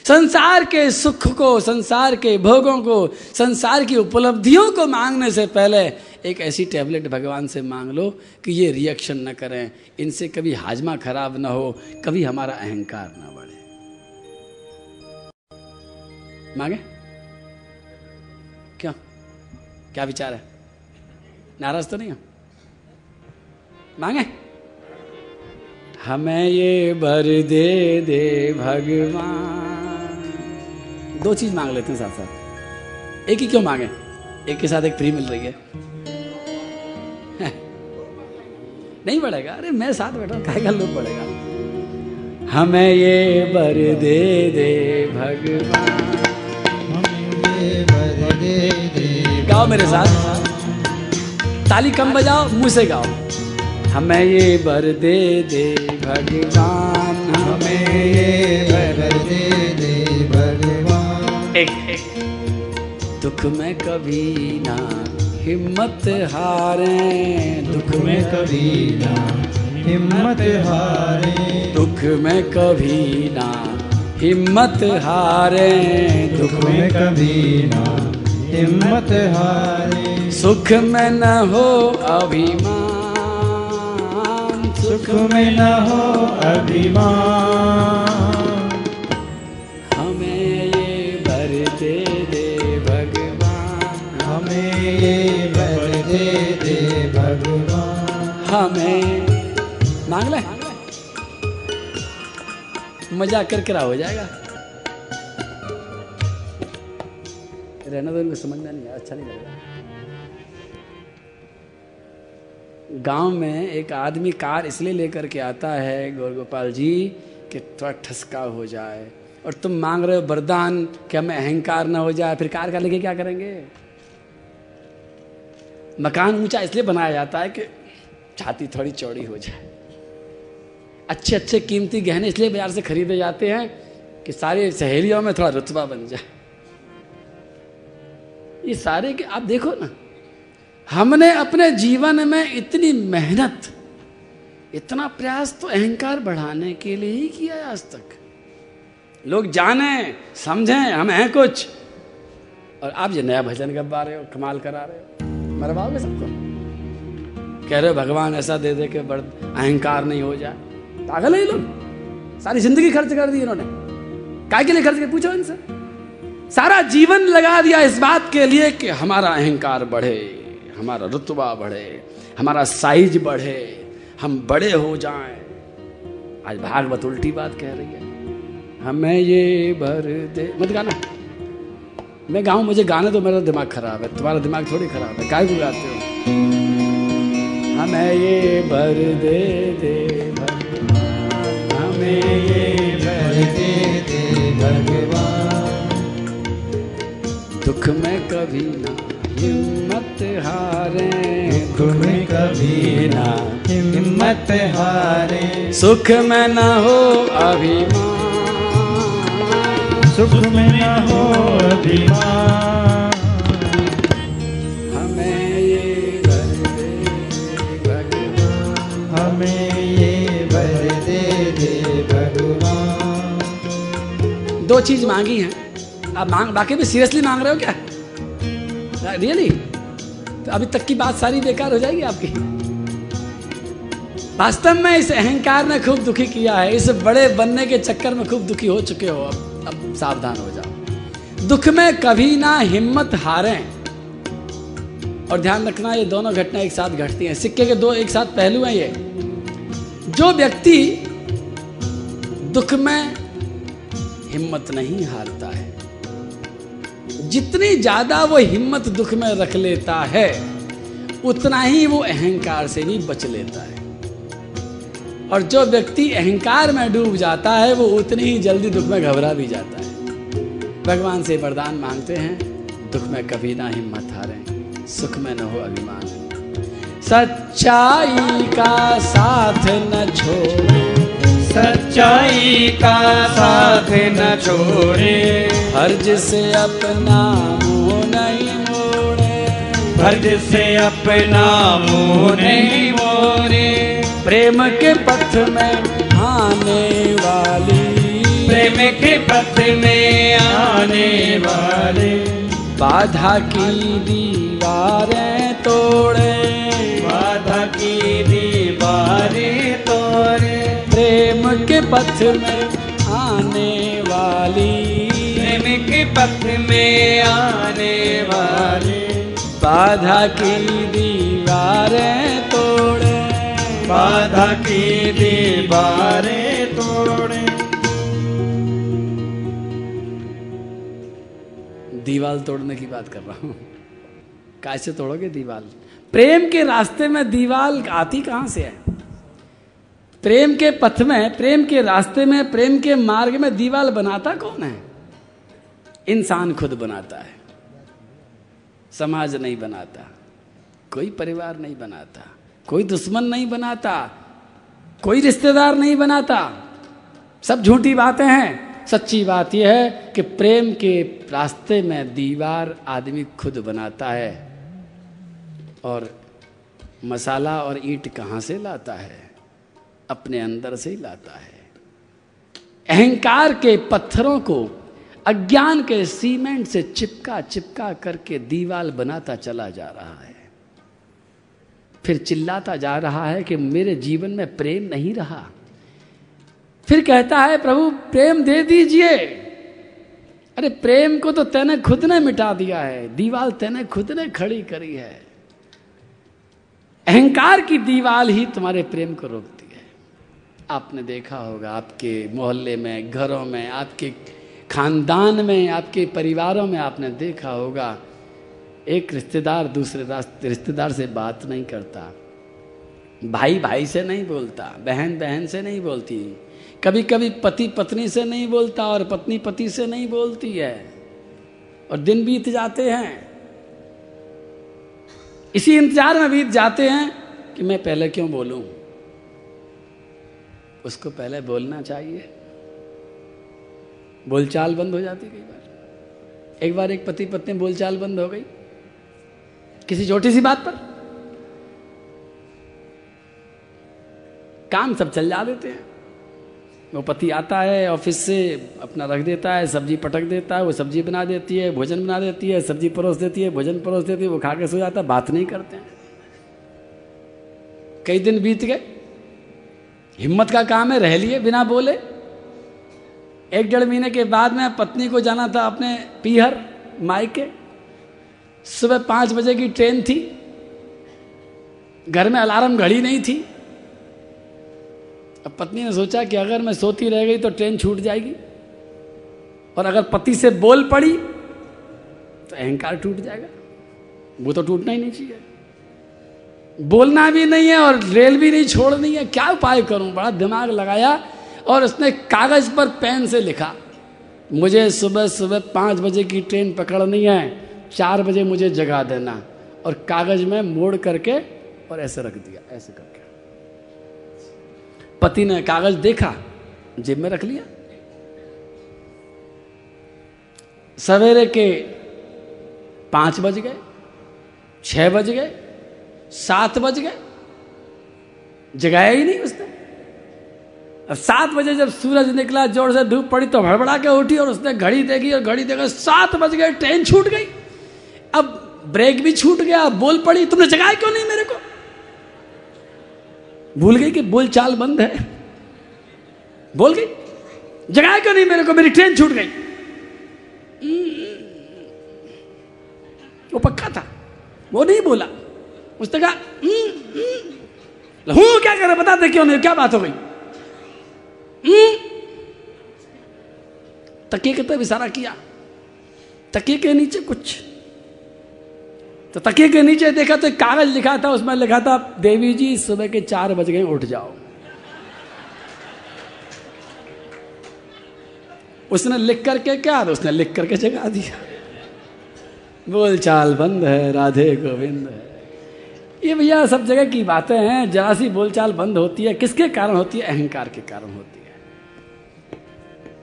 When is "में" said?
63.45-63.75, 68.03-68.23, 72.19-72.41, 76.65-76.89, 80.71-81.09, 85.33-85.49, 113.31-113.67, 135.21-135.33, 142.27-142.53, 197.87-198.27, 201.81-202.25, 206.11-206.47, 210.31-210.67, 234.73-234.97, 238.13-238.27, 241.69-241.99, 252.73-253.13, 259.13-259.27, 266.71-266.91, 268.85-269.01, 273.07-273.27, 275.17-275.35, 295.49-295.73, 299.59-300.37, 312.21-312.63, 316.69-317.21, 337.07-337.29, 341.01-341.37, 342.25-342.51, 343.35-343.57, 361.81-362.15, 384.31-384.55, 402.75-403.11, 403.45-403.69, 405.45-405.67, 406.67-406.79, 426.19-426.31, 464.53-464.75, 472.29-472.39, 500.45-500.61, 507.17-507.29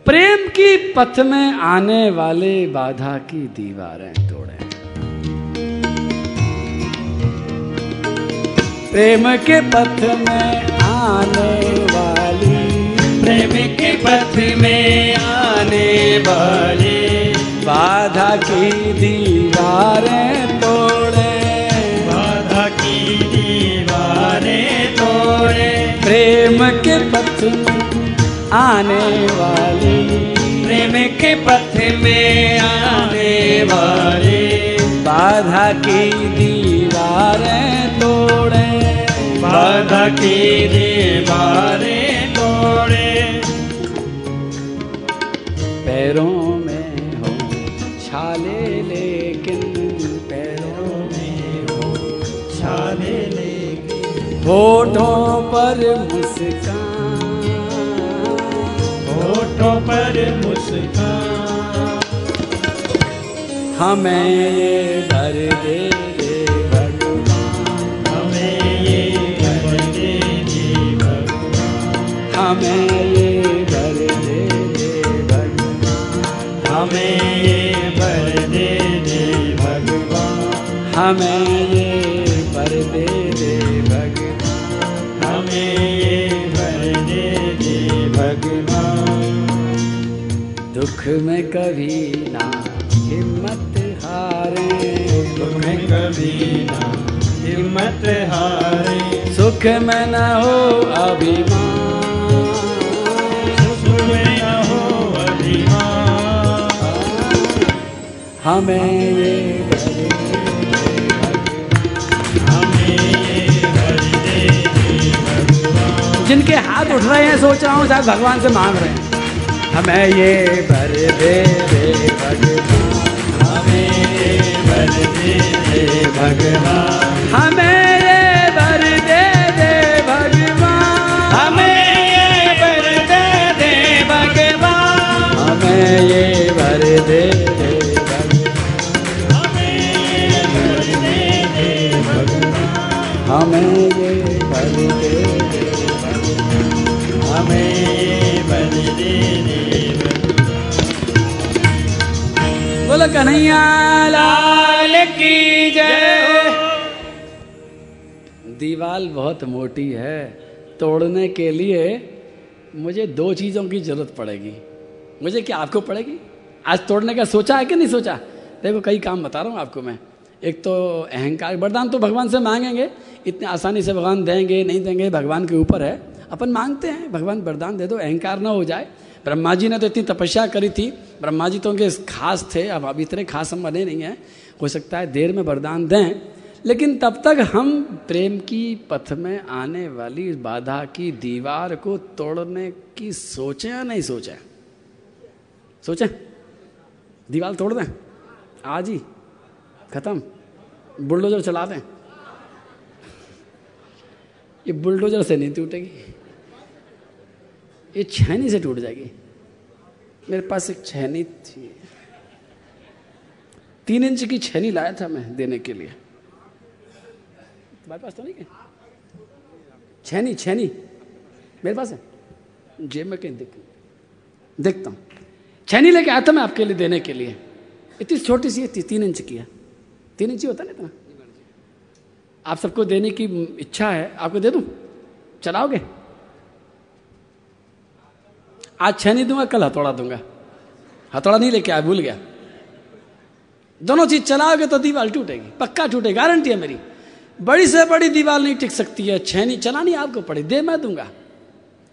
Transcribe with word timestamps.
प्रेम 0.04 0.48
की 0.48 0.76
पथ 0.92 1.20
में 1.20 1.52
आने 1.52 2.10
वाले 2.10 2.66
बाधा 2.66 3.18
की 3.18 3.46
दीवारें 3.46 4.12
तोड़े। 4.28 4.71
प्रेम 8.92 9.36
के 9.36 9.60
पथ 9.60 10.00
में 10.00 10.78
आने 10.82 11.72
वाली। 11.72 12.94
प्रेम 13.22 13.74
के 13.74 13.92
पथ 13.92 14.58
में 14.62 15.14
आने 15.14 16.18
वाले। 16.18 17.28
बाधा 17.66 18.36
की 18.36 18.92
दीवारें 18.92 20.60
तोड़े। 20.60 21.68
बाधा 22.06 22.68
की 22.68 23.16
दीवारें 23.16 24.94
तोड़े। 24.94 25.94
प्रेम 26.04 26.68
के 26.68 26.98
पथ 26.98 27.42
में 27.42 28.16
आने 28.52 29.26
वाली। 29.26 30.08
प्रेम 30.64 31.10
के 31.20 31.34
पथ 31.34 32.02
में 32.02 32.58
आने 32.58 33.64
वाले। 33.64 34.76
बाधा 34.82 35.72
की 35.72 36.10
तोड़े 36.10 36.61
की 40.08 40.68
तोड़े 42.34 43.08
पैरों 45.86 46.56
में 46.56 47.16
हो 47.16 47.32
छाले, 48.04 48.82
लेकिन 48.82 49.60
पैरों 50.30 50.96
में 50.96 51.66
हो 51.70 51.80
छाले 52.54 53.18
लेके 53.26 53.98
होठों 54.44 55.42
पर 55.52 55.82
मुस्कान। 56.12 57.42
होठों 59.08 59.74
पर 59.80 60.14
मुस्कान। 60.46 62.00
हमें 63.78 64.24
ये 64.30 65.02
भर 65.02 65.34
दे 65.64 66.01
हमें 72.52 73.14
दे 73.14 75.02
भगवान 75.22 76.24
हमें 76.66 78.50
दे 78.50 78.66
भगवान 79.54 80.84
हमें 80.96 81.46
दे 83.34 83.54
हमें 85.24 86.52
भर 86.52 86.84
दे 87.08 87.28
भगवान 88.08 89.00
दुख 90.74 91.06
में 91.22 91.42
कभी 91.50 92.00
ना 92.32 92.50
हिम्मत 92.92 93.78
हारे 94.04 94.68
तुम्हें 95.38 95.78
कभी 95.86 96.64
ना 96.64 96.92
हिम्मत 97.46 98.04
हारे, 98.30 99.34
सुख 99.34 99.64
में 99.64 100.06
न 100.06 100.14
हो 100.14 100.58
अभिमान। 101.02 101.91
हमें 108.44 108.74
ये 109.16 109.34
हमें 112.46 112.96
भर 113.74 114.00
जिनके 116.26 116.54
हाथ 116.68 116.90
उठ 116.94 117.04
रहे 117.04 117.24
हैं, 117.24 117.36
सोच 117.40 117.64
रहा 117.64 117.74
हूँ 117.74 117.86
शायद 117.88 118.04
भगवान 118.06 118.40
से 118.40 118.48
मांग 118.48 118.76
रहे 118.76 118.88
हैं। 118.88 118.98
हमें 119.74 120.06
ये 120.18 120.32
भर 120.70 120.92
दे 121.20 121.34
दे 121.70 121.84
भगवान। 122.18 122.90
हमें 123.44 123.90
ये 124.06 124.32
भर 124.66 124.90
दे 125.14 125.38
दे 125.58 125.80
भगवान। 126.18 127.14
हमें 135.44 136.00
ये 136.10 136.50
भर 136.58 136.82
दे 137.08 137.61
बोलो 152.88 153.06
कन्हैया, 153.06 154.08
लाल 154.08 155.04
की 155.04 155.70
जय। 155.70 156.20
दीवाल 158.46 159.08
बहुत 159.08 159.44
मोटी 159.44 159.90
है, 159.90 160.24
तोड़ने 160.80 161.28
के 161.28 161.50
लिए 161.50 162.10
मुझे 162.76 163.06
दो 163.06 163.34
चीज़ों 163.34 163.68
की 163.68 163.80
ज़रूरत 163.80 164.14
पड़ेगी। 164.18 164.52
मुझे 165.22 165.42
क्या, 165.42 165.56
आपको 165.56 165.80
पड़ेगी? 165.80 166.20
आज 166.66 166.78
तोड़ने 166.78 167.14
का 167.14 167.24
सोचा 167.24 167.56
है 167.56 167.64
कि 167.64 167.74
नहीं 167.74 167.88
सोचा? 167.88 168.14
देखो, 168.62 168.80
कई 168.80 168.98
काम 168.98 169.22
बता 169.22 169.42
रहा 169.42 169.52
हूँ 169.52 169.60
आपको 169.60 169.82
मैं। 169.82 169.98
एक 170.44 170.64
तो 170.64 171.02
अहंकार, 171.12 171.56
वरदान 171.56 171.88
तो 171.88 171.98
भगवान 171.98 172.28
से 172.28 172.38
मांगेंगे 172.38 172.90
इतने 173.26 173.46
आसानी 173.46 173.82
से 173.82 173.92
भगवान 173.92 174.24
देंगे, 174.24 174.64
नहीं 174.64 174.84
देंगे, 174.84 175.10
भगवान 175.10 175.46
के 175.46 175.56
ऊपर 175.56 175.82
है। 175.82 176.02
अपन 176.30 176.48
मांगते 176.48 176.88
हैं, 176.88 177.12
भगवान 177.12 177.40
वरदान 177.40 177.76
दे 177.76 177.86
दो, 177.86 177.96
अहंकार 177.96 178.40
ना 178.40 178.50
हो 178.50 178.64
जाए। 178.64 178.88
ब्रह्मा 179.24 179.54
जी 179.54 179.68
ने 179.68 179.78
तो 179.78 179.86
इतनी 179.86 180.02
तपस्या 180.02 180.46
करी 180.46 180.70
थी। 180.70 180.90
ब्रह्मा 180.90 181.48
जी 181.48 181.58
तो 181.58 181.70
उनके 181.70 181.90
खास 181.90 182.50
थे, 182.54 182.68
अब 182.68 182.84
अब 182.84 183.00
इतने 183.00 183.24
खास 183.24 183.52
हम 183.52 183.62
बने 183.62 183.84
नहीं 183.84 184.02
हैं। 184.02 184.18
हो 184.62 184.68
सकता 184.68 184.98
है 184.98 185.12
देर 185.12 185.32
में 185.32 185.42
वरदान 185.42 185.86
दें। 185.86 186.32
लेकिन 186.66 186.98
तब 186.98 187.22
तक 187.24 187.50
हम 187.52 187.82
प्रेम 188.08 188.38
की 188.38 188.86
पथ 188.90 189.12
में 189.12 189.40
आने 189.40 189.88
वाली 189.88 190.32
बाधा 190.32 190.84
की 190.84 191.12
दीवार 191.12 191.76
को 191.76 191.98
तोड़ने 191.98 192.72
की 192.96 193.12
सोचें 193.12 193.70
या 193.70 193.82
नहीं 193.82 194.02
सोचें? 194.02 194.38
सोचें? 195.86 196.08
दीवार 197.30 197.54
तोड़ 197.54 197.74
दें? 197.74 197.92
आज 198.64 198.88
ही। 198.88 199.00
खत्म। 199.94 200.22
बुलडोजर 201.00 201.40
चला 201.40 201.66
दें? 201.66 201.80
ये 204.66 204.72
बुलडोजर 204.72 205.22
से 205.22 205.36
नहीं 205.36 205.52
टूटेगी 205.52 206.14
ये 207.96 208.04
छैनी 208.04 208.50
से 208.50 208.60
टूट 208.60 208.78
जाएगी। 208.78 209.10
मेरे 210.30 210.46
पास 210.46 210.70
एक 210.70 210.86
छैनी 210.86 211.24
थी। 211.24 211.76
तीन 213.86 214.04
इंच 214.04 214.24
की 214.24 214.38
छैनी 214.38 214.70
लाया 214.70 214.92
था 214.92 215.08
मैं 215.08 215.36
देने 215.36 215.58
के 215.58 215.72
लिए। 215.72 215.88
तुम्हारे 215.88 218.02
पास 218.02 218.14
तो 218.14 218.22
नहीं 218.22 218.34
है? 218.34 218.46
छैनी 220.04 220.34
छैनी। 220.34 220.70
मेरे 221.64 221.74
पास 221.74 221.92
है? 221.92 222.00
जेब 222.82 223.06
में 223.06 223.18
कहीं 223.18 223.36
देख। 223.36 223.48
देखता 224.60 224.90
हूँ। 224.90 224.98
छैनी 225.68 225.90
लेके 225.90 226.28
था 226.28 226.32
मैं 226.32 226.42
आपके 226.42 226.64
लिए 226.64 226.76
देने 226.76 227.00
के 227.00 227.12
लिए। 227.12 227.36
इतनी 228.00 228.18
छोटी 228.18 228.50
सी 228.50 228.68
थी, 228.68 228.82
तीन 228.82 229.02
इंच 229.02 229.20
की 229.20 229.36
है। 229.36 229.46
तीन 230.18 230.30
इंच 230.30 230.42
ही 230.42 230.48
होता 230.48 230.64
ना 230.64 230.70
इतना? 230.70 230.90
आप 232.46 232.58
सबको 232.58 232.84
देने 232.84 233.10
की 233.10 233.24
इच्छा 233.60 233.90
है, 233.90 234.16
आपको 234.16 234.40
दे 234.40 234.50
दूँ? 234.50 234.62
चलाओगे? 235.42 235.80
आज 238.80 238.98
छह 238.98 239.14
नहीं 239.14 239.24
दूँगा, 239.24 239.44
कल 239.44 239.64
हथौड़ा 239.64 239.92
दूँगा। 239.92 240.18
हथौड़ा 241.14 241.38
नहीं 241.38 241.50
लेके 241.50 241.72
आया, 241.72 241.80
भूल 241.80 241.98
गया। 241.98 242.16
दोनों 243.82 244.06
चीज़ 244.06 244.22
चलाओगे 244.22 244.66
तो 244.66 244.78
दीवार 244.78 245.10
टूटेगी, 245.10 245.50
पक्का 245.60 245.86
टूटेगी, 245.86 246.14
गारंटी 246.14 246.50
है 246.50 246.56
मेरी। 246.56 246.78
बड़ी 247.42 247.66
से 247.66 247.84
बड़ी 247.84 248.08
दीवार 248.08 248.40
नहीं 248.40 248.54
टिक 248.56 248.70
सकती 248.70 249.06
है 249.06 249.18
छेनी 249.18 249.56
चलानी 249.56 249.94
आपको 249.94 250.20
पड़ी, 250.20 250.42
दे 250.42 250.60
मैं 250.62 250.80
दूँगा। 250.80 251.08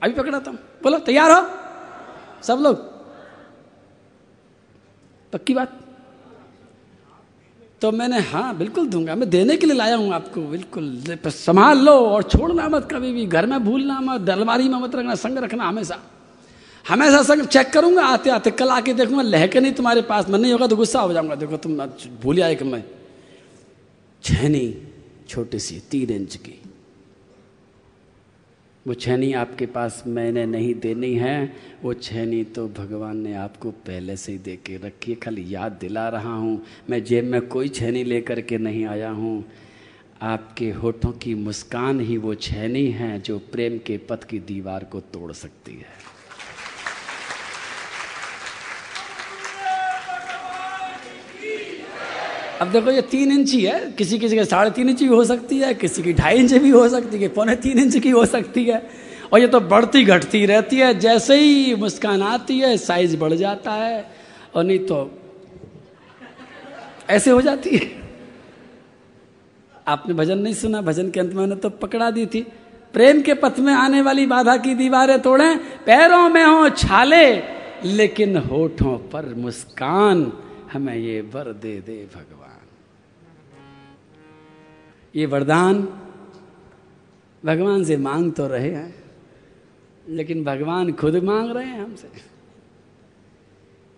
अभी 0.01 0.13
पकड़ा 0.13 0.39
तुम 0.39 0.55
बोलो, 0.55 0.99
तैयार 0.99 1.31
हो? 1.31 1.41
सब 2.43 2.59
लोग? 2.61 2.77
पक्की 5.33 5.53
बात? 5.53 5.79
तो 7.81 7.91
मैंने 7.91 8.19
हाँ 8.19 8.57
बिल्कुल 8.57 8.87
दूँगा। 8.87 9.15
मैं 9.15 9.29
देने 9.29 9.55
के 9.57 9.65
लिए 9.65 9.75
लाया 9.75 9.95
हूँ 9.95 10.13
आपको, 10.13 10.41
बिल्कुल। 10.41 11.17
संभाल 11.27 11.79
लो 11.79 11.91
और 11.91 12.23
छोड़ना 12.23 12.67
मत 12.69 12.87
कभी 12.91 13.11
भी। 13.13 13.25
घर 13.25 13.45
में 13.45 13.63
भूलना 13.63 13.99
मत 14.01 14.21
दलबारी 14.21 14.69
में 14.69 14.77
मत 14.79 14.95
रखना, 14.95 15.15
संग 15.15 15.37
रखना 15.37 15.63
हमेशा। 15.63 15.99
हमेशा 16.85 17.21
संग 17.23 17.45
चेक 17.47 17.69
करूँगा, 17.69 18.05
आते 18.05 18.29
आते, 18.29 18.51
कल 18.51 18.69
आके 18.69 18.93
देखूँगा, 18.93 19.21
लहके 19.21 19.59
नहीं 19.59 19.73
तुम्हारे 19.73 20.01
पास। 20.01 20.29
मन 20.29 20.41
नहीं 20.41 20.51
होगा 20.51 20.67
तो 20.67 20.75
गुस्सा 20.75 20.99
हो 20.99 21.13
जाऊँगा। 21.13 21.35
देखो, 21.35 21.57
तुम 21.57 21.77
भूल 22.21 22.41
आए 22.43 22.55
कि 22.55 22.65
मैं 22.65 22.83
छैनी 24.23 24.75
छोटी 25.29 25.59
सी 25.59 25.81
तीन 25.91 26.09
इंच 26.09 26.35
की। 26.35 26.58
वो 28.87 28.93
छैनी 28.93 29.31
आपके 29.33 29.65
पास 29.65 30.03
मैंने 30.07 30.45
नहीं 30.45 30.73
देनी 30.75 31.13
है, 31.13 31.51
वो 31.83 31.93
छैनी 31.93 32.43
तो 32.43 32.67
भगवान 32.67 33.17
ने 33.17 33.33
आपको 33.35 33.71
पहले 33.87 34.15
से 34.17 34.31
ही 34.31 34.37
दे 34.37 34.55
के 34.65 34.77
रखी 34.77 35.11
है। 35.11 35.17
खाली 35.19 35.45
याद 35.49 35.77
दिला 35.81 36.07
रहा 36.09 36.33
हूँ, 36.33 36.61
मैं 36.89 37.03
जेब 37.03 37.25
में 37.25 37.41
कोई 37.47 37.69
छैनी 37.69 38.03
लेकर 38.03 38.41
के 38.41 38.57
नहीं 38.57 38.85
आया 38.85 39.09
हूँ। 39.11 39.43
आपके 40.21 40.69
होठों 40.71 41.11
की 41.13 41.33
मुस्कान 41.35 41.99
ही 41.99 42.17
वो 42.17 42.33
छैनी 42.35 42.85
है 42.91 43.19
जो 43.19 43.37
प्रेम 43.51 43.77
के 43.77 43.97
पथ 44.09 44.23
की 44.23 44.39
दीवार 44.39 44.83
को 44.83 44.99
तोड़ 44.99 45.31
सकती 45.31 45.73
है। 45.73 45.98
अब 52.61 52.71
देखो 52.71 52.91
ये 52.91 53.01
तीन 53.01 53.31
इंची 53.31 53.61
है, 53.65 53.91
किसी 53.91 54.19
किसी 54.19 54.35
के 54.35 54.45
साढ़े 54.45 54.71
तीन 54.71 54.89
इंच 54.89 54.99
भी 54.99 55.07
हो 55.07 55.23
सकती 55.25 55.57
है, 55.57 55.73
किसी 55.73 56.03
की 56.03 56.13
ढाई 56.13 56.37
इंच 56.37 56.53
भी 56.53 56.69
हो 56.69 56.89
सकती 56.89 57.17
है, 57.17 57.27
पौने 57.27 57.55
तीन 57.55 57.79
इंच 57.79 57.97
की 57.97 58.09
हो 58.09 58.25
सकती 58.25 58.63
है। 58.65 58.81
और 59.33 59.39
ये 59.39 59.47
तो 59.47 59.59
बढ़ती 59.59 60.03
घटती 60.03 60.45
रहती 60.45 60.75
है, 60.75 60.99
जैसे 60.99 61.35
ही 61.35 61.75
मुस्कान 61.75 62.21
आती 62.21 62.59
है 62.59 62.77
साइज़ 62.77 63.17
बढ़ 63.17 63.33
जाता 63.33 63.71
है, 63.71 64.05
और 64.55 64.63
नहीं 64.63 64.79
तो 64.79 65.11
ऐसे 67.09 67.31
हो 67.31 67.41
जाती 67.41 67.77
है। 67.77 67.87
आपने 69.87 70.13
भजन 70.13 70.37
नहीं 70.37 70.53
सुना, 70.53 70.81
भजन 70.81 71.09
के 71.11 71.19
अंत 71.19 71.33
में 71.33 71.59
तो 71.59 71.69
पकड़ा 71.69 72.11
दी 72.11 72.25
थी। 72.25 72.41
प्रेम 72.93 73.21
के 73.21 73.33
पथ 73.33 73.59
में 73.59 73.73
आने 73.73 74.01
वाली 74.01 74.25
बाधा 74.25 74.57
की 74.57 74.73
दीवारें 74.75 75.19
तोड़े, 75.21 75.55
पैरों 75.85 76.29
में 76.29 76.43
हो 76.43 76.69
छाले, 76.69 77.25
लेकिन 77.85 78.37
होठों 78.37 78.97
पर 79.09 79.33
मुस्कान 79.37 80.31
हमें 80.73 80.95
ये 80.95 81.21
वर 81.21 81.53
दे 81.53 81.75
दे 81.77 82.07
भगवान। 82.15 82.38
ये 85.13 85.25
वरदान 85.25 85.87
भगवान 87.43 87.83
से 87.83 87.97
मांग 87.97 88.31
तो 88.33 88.47
रहे 88.47 88.69
हैं, 88.69 88.93
लेकिन 90.09 90.43
भगवान 90.43 90.91
खुद 90.93 91.15
मांग 91.23 91.51
रहे 91.51 91.65
हैं 91.65 91.83
हमसे। 91.83 92.07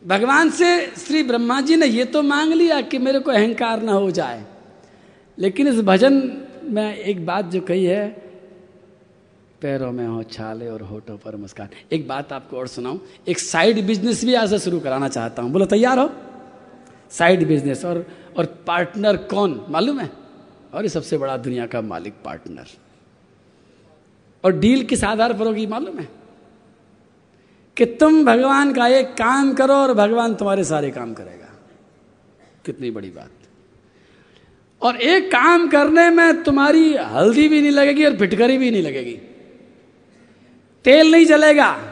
भगवान 0.01 0.49
से 0.49 0.69
श्री 0.97 1.23
ब्रह्मा 1.23 1.59
जी 1.61 1.75
ने 1.75 1.85
ये 1.87 2.05
तो 2.05 2.21
मांग 2.23 2.53
लिया 2.53 2.79
कि 2.81 2.97
मेरे 2.99 3.19
को 3.19 3.31
अहंकार 3.31 3.81
ना 3.81 3.91
हो 3.93 4.11
जाए, 4.11 4.45
लेकिन 5.37 5.67
इस 5.67 5.81
भजन 5.81 6.21
में 6.65 6.95
एक 6.95 7.25
बात 7.25 7.45
जो 7.45 7.61
कही 7.61 7.85
है, 7.85 8.07
पैरों 9.61 9.91
में 9.91 10.05
हो 10.07 10.21
छाले 10.25 10.67
और 10.67 10.81
होठों 10.83 11.17
पर 11.17 11.35
मुस्कान। 11.35 11.69
एक 11.91 12.07
बात 12.07 12.31
आपको 12.33 12.57
और 12.57 12.67
सुनाऊं, 12.69 12.99
एक 13.27 13.39
साइड 13.39 13.85
बिज़नेस 13.87 14.23
भी 14.25 14.33
आज 14.35 14.53
शुरू 14.55 14.79
कराना 14.79 15.07
चाहता 15.09 15.41
हूँ। 15.41 15.51
बोलो, 15.51 15.65
तैयार 15.67 15.99
हो? 15.99 16.09
साइड 17.11 17.47
बिज़नेस 17.47 17.85
और 17.85 18.05
और 18.37 18.45
पार्टनर 18.67 19.17
कौन? 19.27 19.65
मालूम 19.69 19.99
है? 19.99 20.09
और 20.73 20.83
ये 20.83 20.89
सबसे 20.89 21.17
बड़ा 21.17 21.37
दुनिया 21.37 21.65
का 21.65 21.81
मालिक 21.81 22.13
पार्टनर 22.25 22.67
और 24.43 24.59
डील 24.59 24.83
किस 24.83 25.03
आधार 25.03 25.33
पर 25.33 25.47
होगी 25.47 25.65
मालूम 25.67 25.99
है? 25.99 26.09
कि 27.77 27.85
तुम 27.85 28.25
भगवान 28.25 28.73
का 28.73 28.87
एक 28.87 29.07
काम 29.07 29.53
करो 29.53 29.73
और 29.73 29.93
भगवान 29.93 30.35
तुम्हारे 30.35 30.63
सारे 30.63 30.91
काम 30.91 31.13
करेगा। 31.13 31.59
कितनी 32.65 32.91
बड़ी 32.91 33.09
बात। 33.09 33.31
और 34.81 34.95
एक 34.95 35.27
काम 35.27 35.67
करने 35.67 36.09
में 36.09 36.43
तुम्हारी 36.43 36.93
हल्दी 36.95 37.47
भी 37.49 37.61
नहीं 37.61 37.71
लगेगी 37.71 38.05
और 38.05 38.17
फिटकरी 38.17 38.57
भी 38.57 38.71
नहीं 38.71 38.83
लगेगी। 38.83 39.21
तेल 40.85 41.11
नहीं 41.11 41.25
जलेगा 41.25 41.91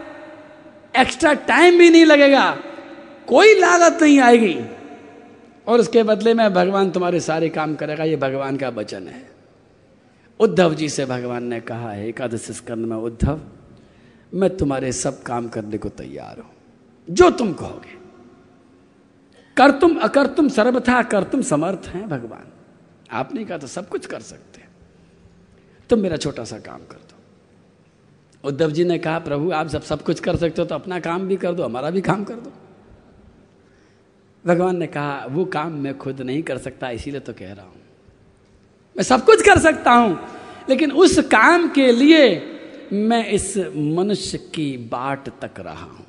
एक्स्ट्रा 0.97 1.33
टाइम 1.33 1.77
भी 1.77 1.89
नहीं 1.89 2.05
लगेगा, 2.05 2.57
कोई 3.27 3.53
लागत 3.59 4.03
नहीं 4.03 4.19
आएगी। 4.19 4.78
और 5.69 5.79
उसके 5.79 6.03
बदले 6.03 6.33
में 6.33 6.53
भगवान 6.53 6.91
तुम्हारे 6.91 7.19
सारे 7.19 7.49
काम 7.49 7.75
करेगा, 7.75 8.03
ये 8.03 8.15
भगवान 8.15 8.57
का 8.57 8.69
वचन 8.69 9.07
है। 9.07 9.31
उद्धव 10.39 10.73
जी 10.73 10.89
से 10.89 11.05
भगवान 11.05 11.43
ने 11.43 11.59
कहा, 11.59 11.91
है 11.91 12.07
एकादश 12.07 12.51
स्कंद 12.51 12.85
में 12.85 12.97
उद्धव, 12.97 13.41
मैं 14.33 14.57
तुम्हारे 14.57 14.91
सब 14.91 15.23
काम 15.23 15.47
करने 15.47 15.77
को 15.77 15.89
तैयार 15.89 16.39
हूँ। 16.39 16.51
जो 17.09 17.29
तुम 17.29 17.53
कहोगे। 17.53 17.97
कर 19.57 19.71
तुम, 19.71 19.97
अकर 19.97 20.27
तुम 20.27 20.49
सर्वथा, 20.49 21.03
कर 21.03 21.23
तुम 21.23 21.41
समर्थ 21.41 21.87
हैं 21.87 22.09
भगवान। 22.09 22.51
आपने 23.11 23.45
कहा 23.45 23.57
तो 23.57 23.67
सब 23.67 23.89
कुछ 23.89 24.05
कर 24.05 24.19
सकते 24.19 24.49
तुम 25.89 25.99
मेरा 25.99 26.17
छोटा 26.17 26.43
सा 26.43 26.59
काम 26.59 26.77
कर 26.77 26.97
दो। 26.97 28.47
उद्धव 28.47 28.71
जी 28.71 28.83
ने 28.83 28.97
कहा, 28.99 29.19
प्रभु, 29.19 29.51
आप 29.51 29.67
जब 29.67 29.81
सब 29.81 30.01
कुछ 30.01 30.19
कर 30.19 30.35
सकते 30.35 30.61
हो 30.61 30.67
तो 30.67 30.75
अपना 30.75 30.99
काम 30.99 31.27
भी 31.27 31.35
कर 31.35 31.53
दो, 31.53 31.63
हमारा 31.63 31.89
भी 31.89 32.01
काम 32.01 32.23
कर 32.23 32.33
दो। 32.33 32.51
भगवान 34.49 34.77
ने 34.77 34.87
कहा, 34.87 35.25
वो 35.29 35.45
काम 35.45 35.71
मैं 35.71 35.97
खुद 35.97 36.21
नहीं 36.21 36.43
कर 36.43 36.57
सकता, 36.57 36.89
इसीलिए 36.89 37.19
तो 37.19 37.33
कह 37.33 37.53
रहा 37.53 37.65
हूँ। 37.65 37.81
मैं 38.95 39.03
सब 39.03 39.25
कुछ 39.25 39.41
कर 39.41 39.59
सकता 39.59 39.91
हूँ, 39.91 40.19
लेकिन 40.69 40.91
उस 40.91 41.19
काम 41.19 41.69
के 41.69 41.91
लिए 41.91 42.55
मैं 42.93 43.27
इस 43.27 43.57
मनुष्य 43.75 44.37
की 44.37 44.77
बाट 44.77 45.29
तक 45.29 45.59
रहा 45.59 45.83
हूँ। 45.83 46.05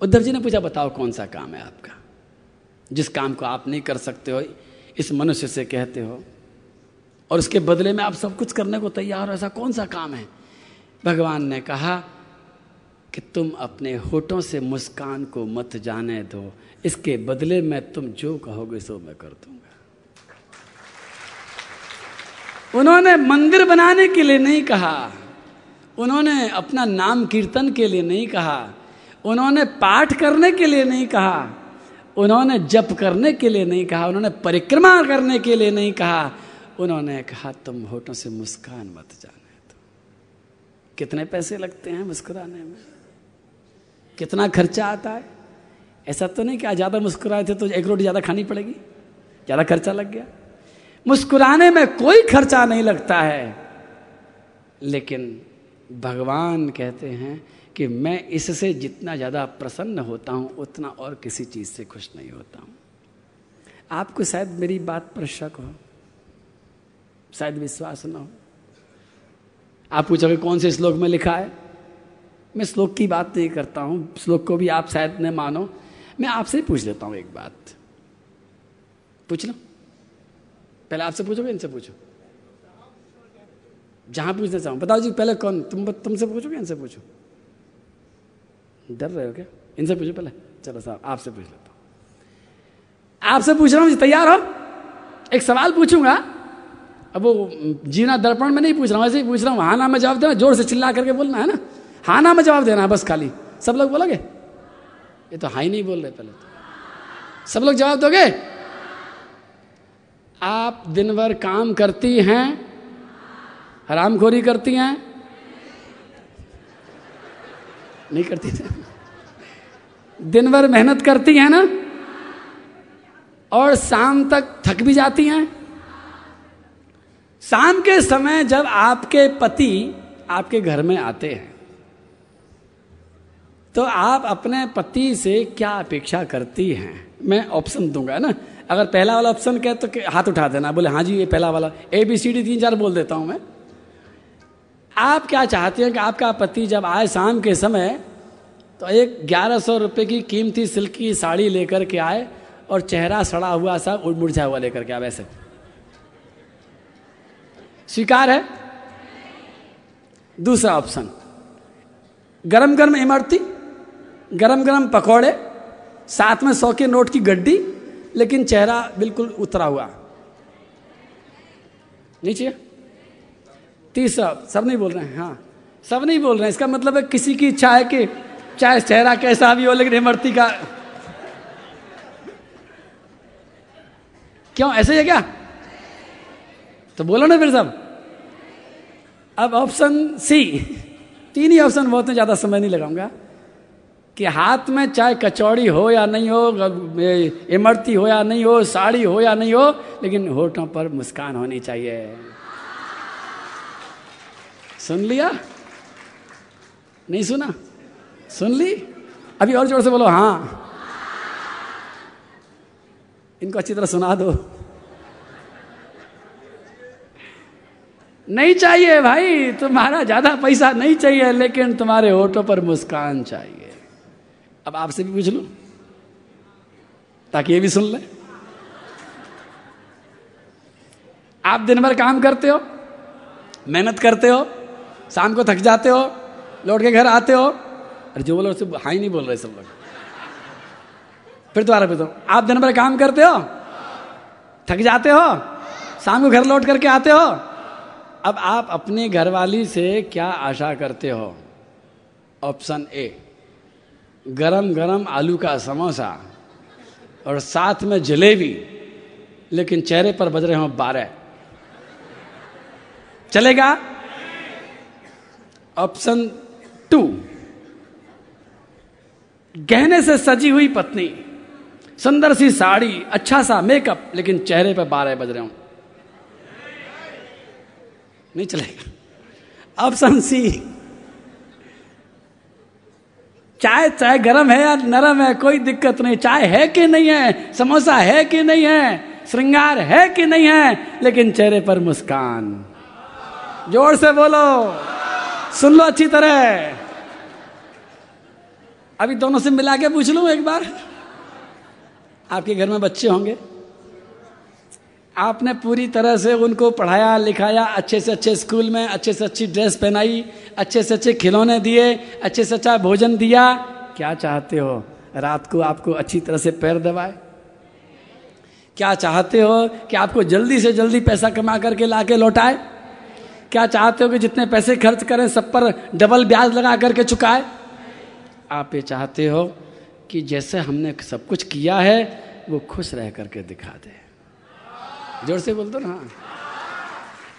उद्धव 0.00 0.20
जी 0.20 0.32
ने 0.32 0.40
पूछा, 0.40 0.60
बताओ 0.60 0.90
कौन 0.90 1.12
सा 1.12 1.26
काम 1.26 1.54
है 1.54 1.62
आपका? 1.62 1.92
जिस 2.92 3.08
काम 3.08 3.34
को 3.34 3.44
आप 3.44 3.68
नहीं 3.68 3.80
कर 3.80 3.96
सकते 3.96 4.30
हो, 4.30 4.42
इस 4.98 5.12
मनुष्य 5.12 5.48
से 5.48 5.64
कहते 5.64 6.00
हो, 6.00 6.24
और 7.30 7.38
उसके 7.38 7.60
बदले 7.60 7.92
में 7.92 8.04
आप 8.04 8.12
सब 8.12 8.36
कुछ 8.36 8.52
करने 8.52 8.78
को 8.78 8.88
तैयार 8.88 9.28
हो, 9.28 9.34
ऐसा 9.34 9.48
कौन 9.48 9.72
सा 9.72 9.86
काम 9.86 10.14
है? 10.14 10.28
भगवान 11.04 11.44
ने 11.44 11.60
कहा 11.60 12.02
कि 13.14 13.20
तुम 13.20 13.50
अपने 13.50 13.96
होठों 13.96 14.40
से 14.40 14.60
मुस्कान 14.60 15.24
को 15.24 15.44
मत 15.44 15.76
जाने 15.76 16.22
दो। 16.22 16.52
इसके 16.84 17.16
बदले 17.16 17.62
में 17.62 17.92
तुम 17.92 18.08
जो 18.08 18.38
कहोगे 18.38 18.80
सो 18.80 18.98
मैं 18.98 19.14
कर 19.14 19.28
दूँगा। 19.28 19.58
उन्होंने 22.78 23.16
मंदिर 23.16 23.64
बनाने 23.64 24.08
के 24.08 24.22
लिए 24.22 24.38
नहीं 24.38 24.62
कहा। 24.62 25.12
उन्होंने 25.98 26.48
अपना 26.48 26.84
नाम 26.84 27.26
कीर्तन 27.26 27.72
के 27.72 27.86
लिए 27.86 28.02
नहीं 28.02 28.26
कहा। 28.26 28.74
उन्होंने 29.24 29.64
पाठ 29.64 30.20
करने 30.20 30.52
के 30.52 30.66
लिए 30.66 30.84
नहीं 30.84 31.06
कहा। 31.06 31.54
उन्होंने 32.16 32.58
जप 32.58 32.88
करने 32.98 33.32
के 33.32 33.48
लिए 33.48 33.64
नहीं 33.64 33.86
कहा। 33.86 34.06
उन्होंने 34.06 34.30
परिक्रमा 34.30 35.02
करने 35.02 35.38
के 35.38 35.56
लिए 35.56 35.70
नहीं 35.70 35.92
कहा। 35.92 36.32
उन्होंने 36.80 37.22
कहा, 37.22 37.52
तुम 37.52 37.82
होठों 37.82 38.12
से 38.12 38.30
मुस्कान 38.30 38.86
मत 38.86 39.08
जाने 39.20 39.50
दो। 39.68 39.74
कितने 40.98 41.24
पैसे 41.24 41.56
लगते 41.56 41.90
हैं 41.90 42.04
मुस्कुराने 42.04 42.54
में? 42.54 42.97
कितना 44.18 44.48
खर्चा 44.48 44.86
आता 44.86 45.10
है? 45.10 45.24
ऐसा 46.06 46.26
तो 46.26 46.42
नहीं 46.42 46.58
कि 46.58 46.66
आज 46.66 46.76
ज़्यादा 46.76 47.00
मुस्कुराए 47.00 47.44
थे 47.44 47.54
तो 47.54 47.66
एक 47.68 47.86
रोटी 47.86 48.02
ज़्यादा 48.02 48.20
खानी 48.20 48.44
पड़ेगी। 48.44 48.72
ज़्यादा 48.72 49.62
खर्चा 49.64 49.92
लग 49.92 50.10
गया। 50.12 50.26
मुस्कुराने 51.06 51.70
में 51.70 51.86
कोई 51.96 52.22
खर्चा 52.22 52.64
नहीं 52.64 52.82
लगता 52.82 53.20
है। 53.20 53.54
लेकिन 54.82 55.40
भगवान 55.92 56.68
कहते 56.70 57.08
हैं 57.08 57.40
कि 57.76 57.86
मैं 57.86 58.28
इससे 58.28 58.72
जितना 58.74 59.16
ज़्यादा 59.16 59.44
प्रसन्न 59.44 59.98
होता 59.98 60.32
हूँ, 60.32 60.50
उतना 60.56 60.88
और 60.88 61.14
किसी 61.22 61.44
चीज़ 61.44 61.68
से 61.68 61.84
खुश 61.84 62.10
नहीं 62.16 62.30
होता 62.30 62.58
हूँ। 62.58 62.74
आपको 63.90 64.24
शायद 64.24 64.48
मेरी 64.58 64.78
बात 64.80 65.12
पर 65.16 65.26
शक 65.26 65.52
हो। 65.58 65.74
शायद 67.30 67.58
विश्वास 67.58 68.04
ना 68.06 68.18
हो। 68.18 68.28
आप 69.90 70.08
पूछोगे 70.08 70.36
कौन 70.36 70.58
से 70.58 70.70
श्लोक 70.70 70.96
में 70.96 71.08
लिखा 71.08 71.36
है? 71.36 71.50
मैं 72.56 72.64
श्लोक 72.64 72.96
की 72.96 73.06
बात 73.06 73.36
नहीं 73.36 73.48
करता 73.48 73.80
हूँ, 73.80 74.14
श्लोक 74.18 74.46
को 74.46 74.56
भी 74.56 74.68
आप 74.68 74.88
शायद 74.88 75.16
न 75.20 75.34
मानो। 75.34 75.68
मैं 76.20 76.28
आपसे 76.28 76.62
पूछ 76.62 76.84
लेता 76.84 77.06
हूँ 77.06 77.16
एक 77.16 77.34
बात। 77.34 77.52
पूछ 79.28 79.46
लो। 79.46 79.52
पहले 80.90 81.04
आपसे 81.04 81.24
पूछोगे, 81.24 81.50
इनसे 81.50 81.68
पूछो। 81.68 81.92
जहाँ 84.10 84.34
पूछना 84.34 84.58
चाहूँ। 84.58 84.78
बताओ 84.78 85.00
जी, 85.00 85.10
पहले 85.10 85.34
कौन? 85.34 85.62
तुम 85.62 85.92
तुमसे 85.92 86.26
पूछोगे, 86.26 86.56
इनसे 86.56 86.74
पूछो। 86.74 87.00
डर 88.96 89.10
रहे 89.10 89.26
हो 89.26 89.32
क्या? 89.32 89.44
इनसे 89.78 89.94
पूछो 89.94 90.12
पहले। 90.12 90.30
चलो 90.64 90.80
साहब, 90.80 91.00
आपसे 91.04 91.30
पूछ 91.30 91.44
लेता 91.44 91.56
हूँ। 91.56 91.76
आपसे 93.22 93.54
पूछ 93.54 93.74
रहा 93.74 93.82
हूँ 93.82 93.96
तैयार 93.96 94.28
हो? 94.28 94.36
एक 95.32 95.42
सवाल 95.42 95.72
पूछूँगा। 95.72 96.14
अब 97.14 97.22
वो, 97.22 97.50
जीना 97.86 98.16
दर्पण 98.16 98.52
में 98.52 98.62
नहीं 98.62 98.74
पूछ 98.74 98.90
रहा 98.90 98.98
हूँ, 98.98 99.06
ऐसे 99.06 99.18
ही 99.18 99.24
पूछ 99.24 99.42
रहा 99.44 99.54
हूँ। 99.54 99.62
हाँ 99.62 99.76
ना, 99.76 99.88
मैं 99.88 99.98
जवाब 100.00 100.18
देना 100.18 100.34
ज़ोर 100.34 100.54
से 100.54 100.64
चिल्ला 100.64 100.92
करके 100.92 101.12
बोलना, 101.12 101.38
है 101.38 101.46
ना? 101.46 101.58
हाँ 102.08 102.20
ना, 102.22 102.34
में 102.34 102.42
जवाब 102.44 102.64
देना 102.64 102.82
है, 102.82 102.88
बस 102.88 103.04
खाली। 103.04 103.30
सब 103.60 103.76
लोग 103.76 103.90
बोलोगे? 103.90 104.14
ये 105.32 105.36
तो 105.38 105.48
हाई 105.48 105.68
नहीं 105.68 105.84
बोल 105.84 106.02
रहे 106.02 106.10
पहले 106.10 106.30
तो। 106.30 107.48
सब 107.48 107.60
लोग 107.60 107.74
जवाब 107.74 107.98
दोगे? 107.98 108.24
आप 110.42 110.84
दिन 110.88 111.16
भर 111.16 111.32
काम 111.34 111.74
करती 111.74 112.20
हैं, 112.20 112.44
हरामखोरी 113.88 114.42
करती 114.42 114.74
हैं? 114.74 115.08
नहीं 118.12 118.24
करती 118.24 118.52
थे 118.52 118.64
दिन 120.22 120.50
भर 120.52 120.68
मेहनत 120.68 121.02
करती 121.02 121.36
हैं 121.38 121.48
ना? 121.50 121.68
और 123.52 123.74
शाम 123.74 124.28
तक 124.30 124.62
थक 124.66 124.82
भी 124.82 124.94
जाती 124.94 125.26
हैं? 125.28 125.46
शाम 127.42 127.80
के 127.80 128.00
समय 128.00 128.44
जब 128.44 128.66
आपके 128.66 129.28
पति 129.28 129.94
आपके 130.30 130.60
घर 130.60 130.82
में 130.82 130.96
आते 130.96 131.32
हैं 131.32 131.47
तो 133.78 133.82
आप 133.84 134.22
अपने 134.26 134.64
पति 134.66 135.14
से 135.14 135.32
क्या 135.58 135.70
अपेक्षा 135.70 136.22
करती 136.24 136.68
हैं? 136.70 136.94
मैं 137.22 137.46
ऑप्शन 137.48 137.90
दूँगा 137.90 138.18
ना? 138.18 138.32
अगर 138.70 138.84
पहला 138.84 139.14
वाला 139.14 139.30
ऑप्शन 139.30 139.58
कहे 139.58 139.74
तो 139.74 139.88
हाथ 140.10 140.28
उठा 140.28 140.46
देना, 140.48 140.72
बोले 140.72 140.88
हाँ 140.88 141.02
जी, 141.02 141.16
ये 141.16 141.26
पहला 141.26 141.50
वाला 141.50 141.70
ए 141.94 142.04
बी 142.04 142.16
सी 142.18 142.32
डी 142.32 142.42
तीन, 142.42 142.60
चार 142.60 142.74
बोल 142.74 142.94
देता 142.94 143.14
हूँ 143.14 143.26
मैं। 143.26 143.38
आप 144.92 145.26
क्या 145.26 145.44
चाहते 145.44 145.82
हैं 145.82 145.92
कि 145.92 145.98
आपका 145.98 146.30
पति 146.32 146.66
जब 146.66 146.86
आए 146.86 147.06
शाम 147.06 147.40
के 147.40 147.54
समय 147.54 147.88
तो 148.80 148.88
एक 148.88 149.20
ग्यारह 149.24 149.58
सौ 149.58 149.76
रुपये 149.78 150.04
की 150.06 150.20
कीमती 150.22 150.66
सिल्क 150.66 150.92
की 150.92 151.12
साड़ी 151.14 151.48
लेकर 151.48 151.84
के 151.84 151.98
आए 151.98 152.26
और 152.70 152.80
चेहरा 152.80 153.22
सड़ा 153.22 153.48
हुआ 153.48 153.76
सा, 153.78 153.94
उड़ 153.94 154.14
मुरझा 154.14 154.44
हुआ 154.44 154.58
लेकर 154.58 154.84
के 154.84 154.92
आए, 154.92 155.00
वैसे। 155.00 155.26
स्वीकार 157.88 158.30
है? 158.30 158.44
दूसरा 160.38 160.76
ऑप्शन 160.78 161.08
गरम 162.44 162.76
गरम 162.76 162.96
इमरती 162.96 163.38
गरम 164.30 164.64
गरम 164.64 164.88
पकौड़े, 164.88 165.32
साथ 166.08 166.42
में 166.42 166.52
सौ 166.52 166.72
के 166.72 166.86
नोट 166.86 167.10
की 167.10 167.20
गड्डी, 167.20 167.56
लेकिन 168.16 168.44
चेहरा 168.44 168.80
बिल्कुल 168.98 169.28
उतरा 169.38 169.64
हुआ। 169.64 169.88
नीचे? 172.22 172.54
तीसरा 173.94 174.36
सब 174.50 174.66
नहीं 174.66 174.76
बोल 174.76 174.92
रहे 174.92 175.04
हैं 175.04 175.16
हाँ। 175.16 175.38
सब 175.84 176.04
नहीं 176.04 176.18
बोल 176.20 176.36
रहे 176.36 176.44
हैं, 176.44 176.50
इसका 176.50 176.66
मतलब 176.66 176.96
है 176.96 177.02
किसी 177.04 177.34
की 177.34 177.48
इच्छा 177.48 177.70
है 177.70 177.84
कि 177.84 178.06
चाहे 178.58 178.80
चेहरा 178.80 179.14
कैसा 179.16 179.54
भी 179.54 179.64
हो, 179.64 179.72
लेकिन 179.72 179.94
इमरती 179.94 180.32
का 180.32 180.48
क्यों, 184.56 184.72
ऐसे 184.74 184.96
है 184.96 185.04
क्या? 185.04 185.20
तो 186.98 187.04
बोलो 187.04 187.26
ना 187.26 187.38
फिर 187.38 187.50
सब। 187.50 187.72
अब 189.38 189.54
ऑप्शन 189.54 190.16
सी। 190.18 190.44
तीन 191.34 191.52
ही 191.52 191.58
ऑप्शन 191.60 191.90
बहुत 191.90 192.10
ज़्यादा 192.10 192.34
समय 192.34 192.60
नहीं 192.60 192.70
लगाऊँगा। 192.70 193.10
कि 194.18 194.24
हाथ 194.26 194.68
में 194.68 194.90
चाहे 194.90 195.14
कचौड़ी 195.14 195.66
हो 195.66 195.90
या 195.90 196.04
नहीं 196.06 196.28
हो 196.30 196.50
इमरती 197.54 197.94
हो 197.94 198.06
या 198.08 198.22
नहीं 198.22 198.44
हो, 198.44 198.62
साड़ी 198.64 199.02
हो 199.02 199.20
या 199.20 199.34
नहीं 199.34 199.52
हो, 199.54 199.68
लेकिन 200.02 200.26
होठों 200.28 200.66
पर 200.66 200.88
मुस्कान 200.88 201.36
होनी 201.36 201.60
चाहिए। 201.60 202.16
सुन 204.78 204.98
लिया? 204.98 205.30
नहीं 207.08 207.22
सुना? 207.22 207.52
सुन 208.30 208.52
ली? 208.52 208.72
अभी 209.40 209.54
और 209.54 209.66
ज़ोर 209.66 209.82
से 209.82 209.90
बोलो 209.90 210.06
हाँ। 210.06 210.64
इनको 213.42 213.58
अच्छी 213.58 213.74
तरह 213.74 213.86
सुना 213.86 214.14
दो। 214.14 214.32
नहीं 218.28 218.54
चाहिए 218.54 219.00
भाई, 219.00 219.52
तुम्हारा 219.52 220.02
ज़्यादा 220.02 220.34
पैसा 220.34 220.70
नहीं 220.72 220.94
चाहिए, 220.96 221.32
लेकिन 221.32 221.74
तुम्हारे 221.76 222.10
होठों 222.10 222.42
पर 222.42 222.60
मुस्कान 222.60 223.22
चाहिए। 223.22 223.67
अब 224.68 224.76
आपसे 224.76 225.04
भी 225.04 225.12
पूछ 225.12 225.28
लू, 225.28 225.40
ताकि 227.32 227.52
ये 227.52 227.60
भी 227.60 227.68
सुन 227.68 227.84
ले। 227.84 227.98
आप 231.44 231.60
दिन 231.60 231.80
भर 231.82 231.94
काम 231.94 232.20
करते 232.20 232.48
हो, 232.48 232.58
मेहनत 233.68 233.98
करते 233.98 234.28
हो, 234.28 234.40
शाम 235.10 235.34
को 235.34 235.44
थक 235.44 235.58
जाते 235.64 235.88
हो, 235.88 236.00
लौट 236.66 236.82
के 236.82 236.90
घर 236.92 237.06
आते 237.06 237.32
हो, 237.32 237.46
अरे 237.46 238.22
जो 238.22 238.36
बोलो 238.36 238.76
हाई 238.76 238.98
नहीं 238.98 239.10
बोल 239.10 239.24
रहे 239.24 239.36
सब 239.36 239.54
लोग। 239.56 239.64
फिर 241.54 241.64
दोबारा 241.64 241.86
पूछो 241.86 242.08
आप 242.28 242.44
दिन 242.44 242.60
भर 242.60 242.72
काम 242.72 242.96
करते 242.98 243.22
हो, 243.22 243.38
थक 244.68 244.82
जाते 244.84 245.10
हो, 245.10 245.22
शाम 246.04 246.22
को 246.22 246.30
घर 246.30 246.44
लौट 246.44 246.64
करके 246.64 246.88
आते 246.88 247.10
हो, 247.10 247.24
अब 248.24 248.34
आप 248.38 248.68
अपनी 248.70 249.08
घरवाली 249.08 249.64
से 249.66 249.86
क्या 250.12 250.26
आशा 250.26 250.74
करते 250.74 251.10
हो? 251.10 251.34
ऑप्शन 252.42 252.86
ए 252.94 253.06
गरम 254.28 254.72
गरम 254.74 255.06
आलू 255.08 255.36
का 255.36 255.56
समोसा 255.58 256.10
और 257.26 257.38
साथ 257.40 257.82
में 257.82 258.02
जलेबी, 258.02 258.52
लेकिन 259.52 259.80
चेहरे 259.80 260.12
पर 260.12 260.28
बज 260.28 260.44
रहे 260.44 260.56
हो 260.56 260.68
बारह। 260.68 261.10
चलेगा? 263.32 263.70
ऑप्शन 265.76 266.26
टू, 266.90 267.02
गहने 269.54 270.02
से 270.02 270.18
सजी 270.18 270.48
हुई 270.48 270.68
पत्नी, 270.68 271.08
सुंदर 271.98 272.34
सी 272.34 272.50
साड़ी 272.50 273.02
अच्छा 273.12 273.42
सा 273.42 273.60
मेकअप 273.60 274.12
लेकिन 274.14 274.38
चेहरे 274.38 274.74
पर 274.74 274.84
बारह 274.84 275.14
बज 275.14 275.30
रहे 275.30 275.42
हो। 275.42 275.50
नहीं 278.36 278.46
चलेगा। 278.46 279.86
ऑप्शन 279.86 280.20
सी 280.20 280.40
चाय 283.62 283.90
चाय 283.90 284.18
गर्म 284.18 284.50
है 284.50 284.60
या 284.60 284.74
नरम 284.74 285.22
है, 285.22 285.34
कोई 285.34 285.58
दिक्कत 285.58 286.00
नहीं। 286.00 286.16
चाय 286.16 286.46
है 286.46 286.68
कि 286.68 286.86
नहीं 286.86 287.08
है? 287.08 287.52
समोसा 287.52 287.96
है 287.96 288.24
कि 288.24 288.42
नहीं 288.42 288.64
है? 288.64 289.04
श्रृंगार 289.30 289.78
है 289.78 290.08
कि 290.08 290.26
नहीं 290.26 290.46
है? 290.46 290.86
लेकिन 291.02 291.32
चेहरे 291.32 291.60
पर 291.60 291.78
मुस्कान। 291.78 292.64
ज़ोर 293.70 293.96
से 293.96 294.12
बोलो। 294.12 294.76
सुन 295.52 295.72
लो 295.72 295.84
अच्छी 295.84 296.06
तरह। 296.06 296.66
अभी 299.00 299.14
दोनों 299.14 299.38
से 299.38 299.50
मिला 299.50 299.76
के 299.76 299.88
पूछ 299.88 300.10
लू 300.10 300.28
एक 300.28 300.44
बार? 300.44 300.66
आपके 302.32 302.54
घर 302.54 302.68
में 302.68 302.80
बच्चे 302.80 303.08
होंगे? 303.08 303.36
आपने 305.18 305.54
पूरी 305.54 305.88
तरह 305.88 306.16
से 306.16 306.32
उनको 306.32 306.70
पढ़ाया, 306.70 307.16
लिखाया, 307.16 307.64
अच्छे 307.64 308.00
से 308.00 308.12
अच्छे 308.12 308.36
स्कूल 308.36 308.70
में, 308.70 308.86
अच्छे 308.86 309.12
से 309.12 309.24
अच्छी 309.24 309.46
ड्रेस 309.46 309.76
पहनाई, 309.76 310.24
अच्छे 310.58 310.82
से 310.82 310.94
अच्छे 310.94 311.12
खिलौने 311.12 311.60
दिए, 311.60 311.94
अच्छे 312.22 312.44
से 312.44 312.54
अच्छा 312.54 312.78
भोजन 312.78 313.16
दिया। 313.16 313.54
क्या 313.96 314.14
चाहते 314.14 314.58
हो? 314.58 314.84
रात 315.16 315.46
को 315.46 315.60
आपको 315.60 315.92
अच्छी 315.92 316.20
तरह 316.20 316.36
से 316.36 316.50
पैर 316.50 316.78
दबाए। 316.78 317.14
क्या 318.76 318.94
चाहते 318.94 319.40
हो 319.40 319.68
कि 319.68 319.96
आपको 319.96 320.22
जल्दी 320.22 320.60
से 320.60 320.72
जल्दी 320.72 321.00
पैसा 321.00 321.30
कमा 321.30 321.58
करके 321.58 321.86
ला 321.86 322.02
के 322.02 322.16
लौटाए? 322.16 322.58
क्या 323.52 323.66
चाहते 323.66 324.04
हो 324.04 324.10
कि 324.10 324.18
जितने 324.18 324.46
पैसे 324.46 324.76
खर्च 324.76 325.04
करें, 325.04 325.28
सब 325.28 325.52
पर 325.52 325.90
डबल 325.94 326.24
ब्याज 326.24 326.54
लगा 326.54 326.76
करके 326.76 327.04
चुकाए? 327.04 327.44
आप 328.50 328.74
ये 328.74 328.82
चाहते 328.82 329.26
हो 329.26 329.54
कि 330.10 330.22
जैसे 330.22 330.58
हमने 330.58 330.94
सब 331.00 331.26
कुछ 331.26 331.42
किया 331.42 331.76
है, 331.76 332.22
वो 332.50 332.58
खुश 332.58 332.94
रह 332.94 333.10
करके 333.10 333.42
दिखा 333.42 333.68
दे। 333.68 334.07
ज़ोर 335.26 335.38
से 335.38 335.54
बोल 335.54 335.70
दो 335.70 335.78
ना। 335.78 336.00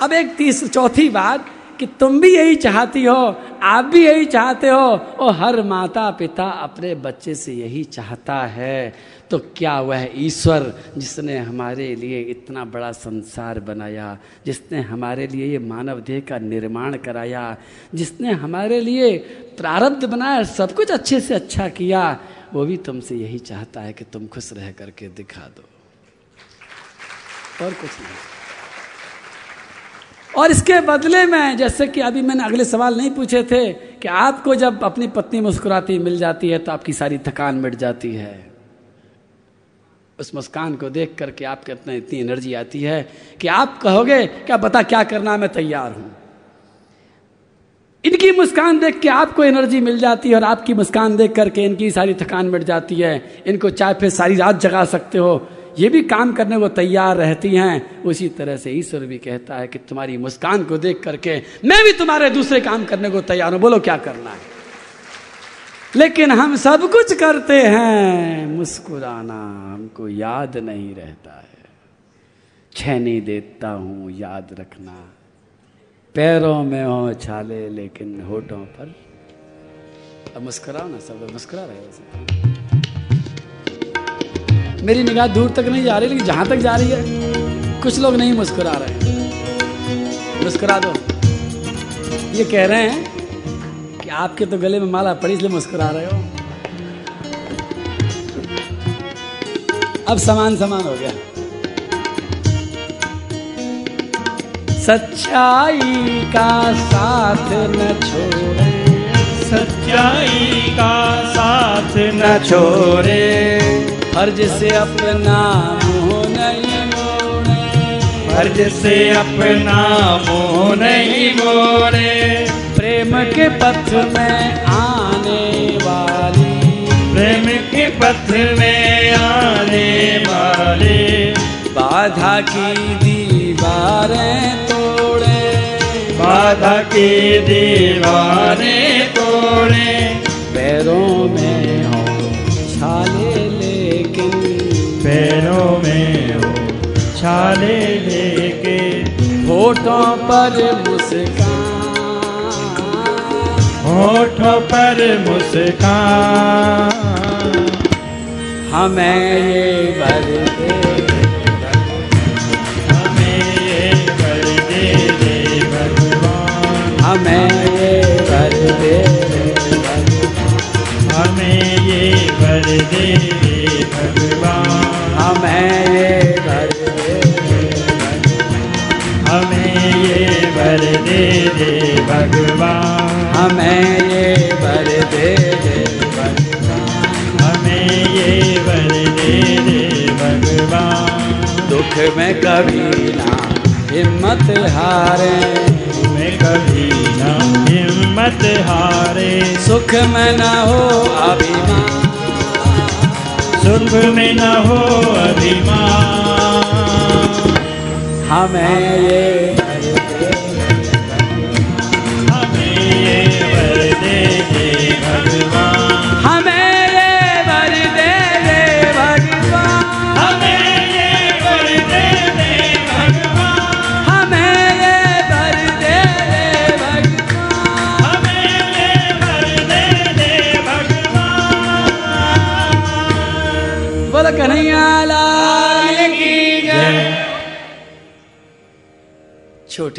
अब 0.02 0.14
एक 0.14 0.36
तीस, 0.36 0.64
चौथी 0.72 1.10
बात 1.10 1.46
कि 1.80 1.86
तुम 2.00 2.20
भी 2.22 2.36
यही 2.36 2.56
चाहती 2.56 3.04
हो, 3.06 3.16
आप 3.64 3.86
भी 3.86 4.06
यही 4.06 4.26
चाहते 4.26 4.70
हो 4.70 4.88
और 5.20 5.34
हर 5.36 5.62
माता 5.64 6.10
पिता 6.12 6.44
अपने 6.44 6.94
बच्चे 6.96 7.36
से 7.36 7.54
यही 7.54 7.84
चाहता 7.84 8.36
है। 8.48 8.94
तो 9.32 9.38
क्या 9.56 9.80
वह 9.82 10.08
ईश्वर 10.18 10.74
जिसने 10.98 11.38
हमारे 11.38 11.96
लिए 11.96 12.22
इतना 12.22 12.66
बड़ा 12.66 12.92
संसार 12.92 13.60
बनाया, 13.60 14.18
जिसने 14.46 14.82
हमारे 14.82 15.28
लिए 15.28 15.52
ये 15.52 15.60
मानव 15.60 16.00
देह 16.00 16.20
का 16.20 16.38
निर्माण 16.38 16.98
कराया, 16.98 17.56
जिसने 17.96 18.32
हमारे 18.34 18.82
लिए 18.82 19.18
प्रारब्ध 19.58 20.06
बनाया, 20.06 20.44
सब 20.44 20.76
कुछ 20.76 20.92
अच्छे 20.92 21.20
से 21.20 21.36
अच्छा 21.36 21.68
किया, 21.70 22.20
वो 22.54 22.66
भी 22.66 22.78
तुमसे 22.78 23.16
यही 23.16 23.40
चाहता 23.40 23.82
है 23.82 23.94
कि 23.94 24.06
तुम 24.06 24.28
खुश 24.28 24.54
रह 24.54 24.72
करके 24.72 25.08
दिखा 25.08 25.48
दो। 25.48 25.79
और 27.62 27.74
कुछ 27.74 27.90
नहीं। 27.92 28.18
और 30.38 30.52
इसके 30.52 30.80
बदले 30.82 31.26
में, 31.26 31.58
जैसे 31.58 31.88
कि 31.88 32.02
अभी 32.02 32.22
मैंने 32.22 32.44
अगले 32.44 32.66
सवाल 32.66 32.98
नहीं 32.98 33.12
पूछे 33.12 33.44
थे 33.44 33.72
कि 33.74 34.08
आपको 34.08 34.56
जब 34.56 34.84
अपनी 34.84 35.08
पत्नी 35.08 35.42
मुस्कुराती 35.42 35.98
मिल 36.00 36.18
जाती 36.18 36.50
है 36.50 36.60
तो 36.60 36.72
आपकी 36.72 36.94
सारी 36.94 37.18
थकान 37.18 37.56
मिट 37.56 37.76
जाती 37.76 38.14
है। 38.16 38.50
उस 40.20 40.34
मुस्कान 40.36 40.76
को 40.76 40.90
देख 40.90 41.16
करके 41.20 41.46
आपके 41.46 41.72
अपने 41.72 41.98
इतनी 41.98 42.20
एनर्जी 42.20 42.54
आती 42.54 42.82
है 42.82 43.02
कि 43.42 43.48
आप 43.48 43.78
कहोगे, 43.82 44.26
क्या 44.28 44.58
बता 44.58 44.82
क्या 44.84 45.04
करना 45.04 45.38
मैं 45.38 45.50
तैयार 45.50 45.92
हूँ? 45.92 46.12
इनकी 48.04 48.32
मुस्कान 48.32 48.80
देख 48.80 49.00
के 49.00 49.10
आपको 49.10 49.44
एनर्जी 49.44 49.80
मिल 49.82 49.98
जाती 50.00 50.30
है 50.30 50.36
और 50.36 50.44
आपकी 50.44 50.74
मुस्कान 50.74 51.16
देख 51.18 51.36
करके 51.36 51.64
इनकी 51.66 51.90
सारी 51.92 52.14
थकान 52.14 52.46
मिट 52.46 52.64
जाती 52.64 52.96
है। 52.96 53.44
इनको 53.48 53.70
चाहे 53.70 53.94
फिर 53.94 54.10
सारी 54.10 54.36
रात 54.36 54.60
जगा 54.62 54.84
सकते 54.86 55.18
हो। 55.18 55.50
ये 55.80 55.90
भी 55.90 56.02
काम 56.02 56.34
करने 56.34 56.58
को 56.60 56.68
तैयार 56.68 57.18
रहती 57.18 57.56
हैं। 57.56 58.04
उसी 58.04 58.30
तरह 58.30 58.58
से 58.58 58.72
ईश्वर 58.72 59.00
भी 59.00 59.18
कहता 59.18 59.56
है 59.56 59.68
कि 59.68 59.80
तुम्हारी 59.80 60.18
मुस्कान 60.18 60.64
को 60.64 60.78
देख 60.78 61.02
करके 61.04 61.42
मैं 61.66 61.84
भी 61.84 61.94
तुम्हारे 61.94 62.30
दूसरे 62.30 62.62
काम 62.62 62.86
करने 62.86 63.10
को 63.10 63.22
तैयार 63.22 63.54
हूँ। 63.54 63.62
बोलो, 63.62 63.80
क्या 63.80 63.98
करना 63.98 64.30
है? 64.30 64.60
लेकिन 65.96 66.32
हम 66.32 66.56
सब 66.56 66.92
कुछ 66.92 67.14
करते 67.14 67.62
हैं। 67.62 68.48
मुस्कुराना 68.48 69.74
हमको 69.74 70.10
याद 70.10 70.58
नहीं 70.58 70.96
रहता 70.96 71.32
है। 71.32 71.66
छैनी 72.76 73.22
देता 73.22 73.70
हूँ 73.70 74.12
याद 74.12 74.56
रखना। 74.60 75.10
पैरों 76.16 76.64
में 76.64 76.84
हो 76.84 77.14
छाले, 77.14 77.70
लेकिन 77.70 78.22
होठों 78.22 78.66
पर। 78.66 78.96
अब 80.36 80.42
मुस्कुराओ 80.42 80.88
ना 80.88 81.00
सब, 81.00 81.28
मुस्कुरा 81.34 81.66
रहे 81.66 81.76
वैसे 81.76 82.59
मेरी 84.84 85.04
निगाह 85.04 85.28
दूर 85.28 85.50
तक 85.50 85.66
नहीं 85.66 85.84
जा 85.84 85.98
रही, 85.98 86.10
लेकिन 86.10 86.26
जहाँ 86.26 86.46
तक 86.48 86.56
जा 86.58 86.76
रही 86.76 86.90
है, 86.90 87.82
कुछ 87.82 88.00
लोग 88.00 88.16
नहीं 88.16 88.34
मुस्कुरा 88.34 88.72
रहे 88.74 88.94
मुस्कुरा 90.44 90.78
दो। 90.80 90.94
ये 92.34 92.44
कह 92.46 92.66
रहे 92.66 92.90
हैं 92.90 94.00
कि 94.00 94.10
आपके 94.10 94.46
तो 94.46 94.58
गले 94.58 94.80
में 94.80 94.88
माला 94.88 95.14
पड़ी, 95.14 95.34
इसलिए 95.34 95.50
मुस्कुरा 95.50 95.90
रहे 95.90 96.06
हो। 96.06 96.18
अब 100.08 100.18
समान 100.18 100.56
समान 100.58 100.82
हो 100.82 100.94
गया। 100.94 101.12
सच्चाई 104.80 106.24
का 106.34 106.74
साथ 106.86 107.52
न 107.70 107.94
छोड़े। 108.02 108.72
सच्चाई 109.50 110.62
का 110.72 110.96
साथ 111.34 111.98
न 112.16 112.38
छोड़े। 112.44 113.99
फ़र्ज़ 114.16 114.42
से 114.42 114.70
अपना 114.70 115.38
मुँह 115.86 116.28
नहीं 116.28 116.86
मोड़े। 116.86 118.00
फ़र्ज़ 118.30 118.74
से 118.74 119.10
अपना 119.10 119.78
मुँह 120.28 120.76
नहीं 120.76 121.34
मोड़े। 121.34 122.48
प्रेम 122.76 123.24
के 123.24 123.50
पथ 123.50 123.94
में 123.94 124.66
आने 124.66 125.78
वाली। 125.82 126.60
प्रेम 127.14 127.46
के 127.46 127.90
पथ 127.90 128.30
में 128.60 129.12
आने 129.12 130.24
वाले। 130.28 131.32
बाधा 131.70 132.42
की 132.42 132.96
दीवारें 132.96 134.66
तोड़े। 134.66 135.52
बाधा 136.14 136.78
की 136.78 137.40
दीवारें 137.40 139.14
तोड़े। 139.14 140.16
पैरों 140.54 141.30
में 141.30 141.49
छाले 147.50 147.78
लेके। 148.06 148.80
होठों 149.46 150.06
पर 150.26 150.58
मुस्कान। 150.80 151.54
होठों 153.86 154.60
पर 154.72 155.00
मुस्कान। 155.20 156.92
हमें 158.74 159.22
ये 159.46 159.64
भर 160.00 160.28
दे 160.60 160.76
हमें 162.92 163.42
ये 163.66 163.82
वर 164.20 164.46
दे 164.70 164.86
हमें 167.02 167.48
ये 167.78 167.94
भर 168.30 168.54
दे 168.82 168.98
हमें 171.16 171.62
ये 171.88 172.04
वर 172.42 172.68
दे 172.94 173.08
दे 173.42 173.56
भगवान। 173.96 174.70
हमें 175.18 175.96
ये 175.96 176.39
दे 181.06 181.24
दे 181.58 181.72
भगवान। 182.02 183.20
हमें 183.36 184.10
ये 184.10 184.54
भर 184.54 184.88
दे 185.12 185.36
दे 185.64 185.78
भगवान। 186.08 187.42
हमें 187.42 187.90
ये 188.16 188.60
वर 188.60 188.94
दे 189.18 189.42
दे 189.58 190.08
भगवान। 190.12 191.10
दुख 191.70 192.18
में 192.18 192.34
कभी 192.36 193.14
ना 193.14 193.30
हिम्मत 193.92 194.58
हारे। 194.70 195.38
मैं 196.10 196.32
कभी 196.38 196.90
ना 197.18 197.32
हिम्मत 197.72 198.44
हारे। 198.68 199.58
सुख 199.68 199.94
में 199.94 200.38
ना 200.38 200.62
हो 200.62 200.80
अभिमान। 201.30 201.90
सुख 203.64 203.94
में 204.16 204.34
न 204.34 204.40
हो 204.40 204.78
अभिमान। 205.24 206.20
हमें 208.30 209.00
ये 209.00 209.39
कन्हैया 234.40 234.84
की 236.10 236.36
जय। 236.62 236.98
छोटी 239.70 239.98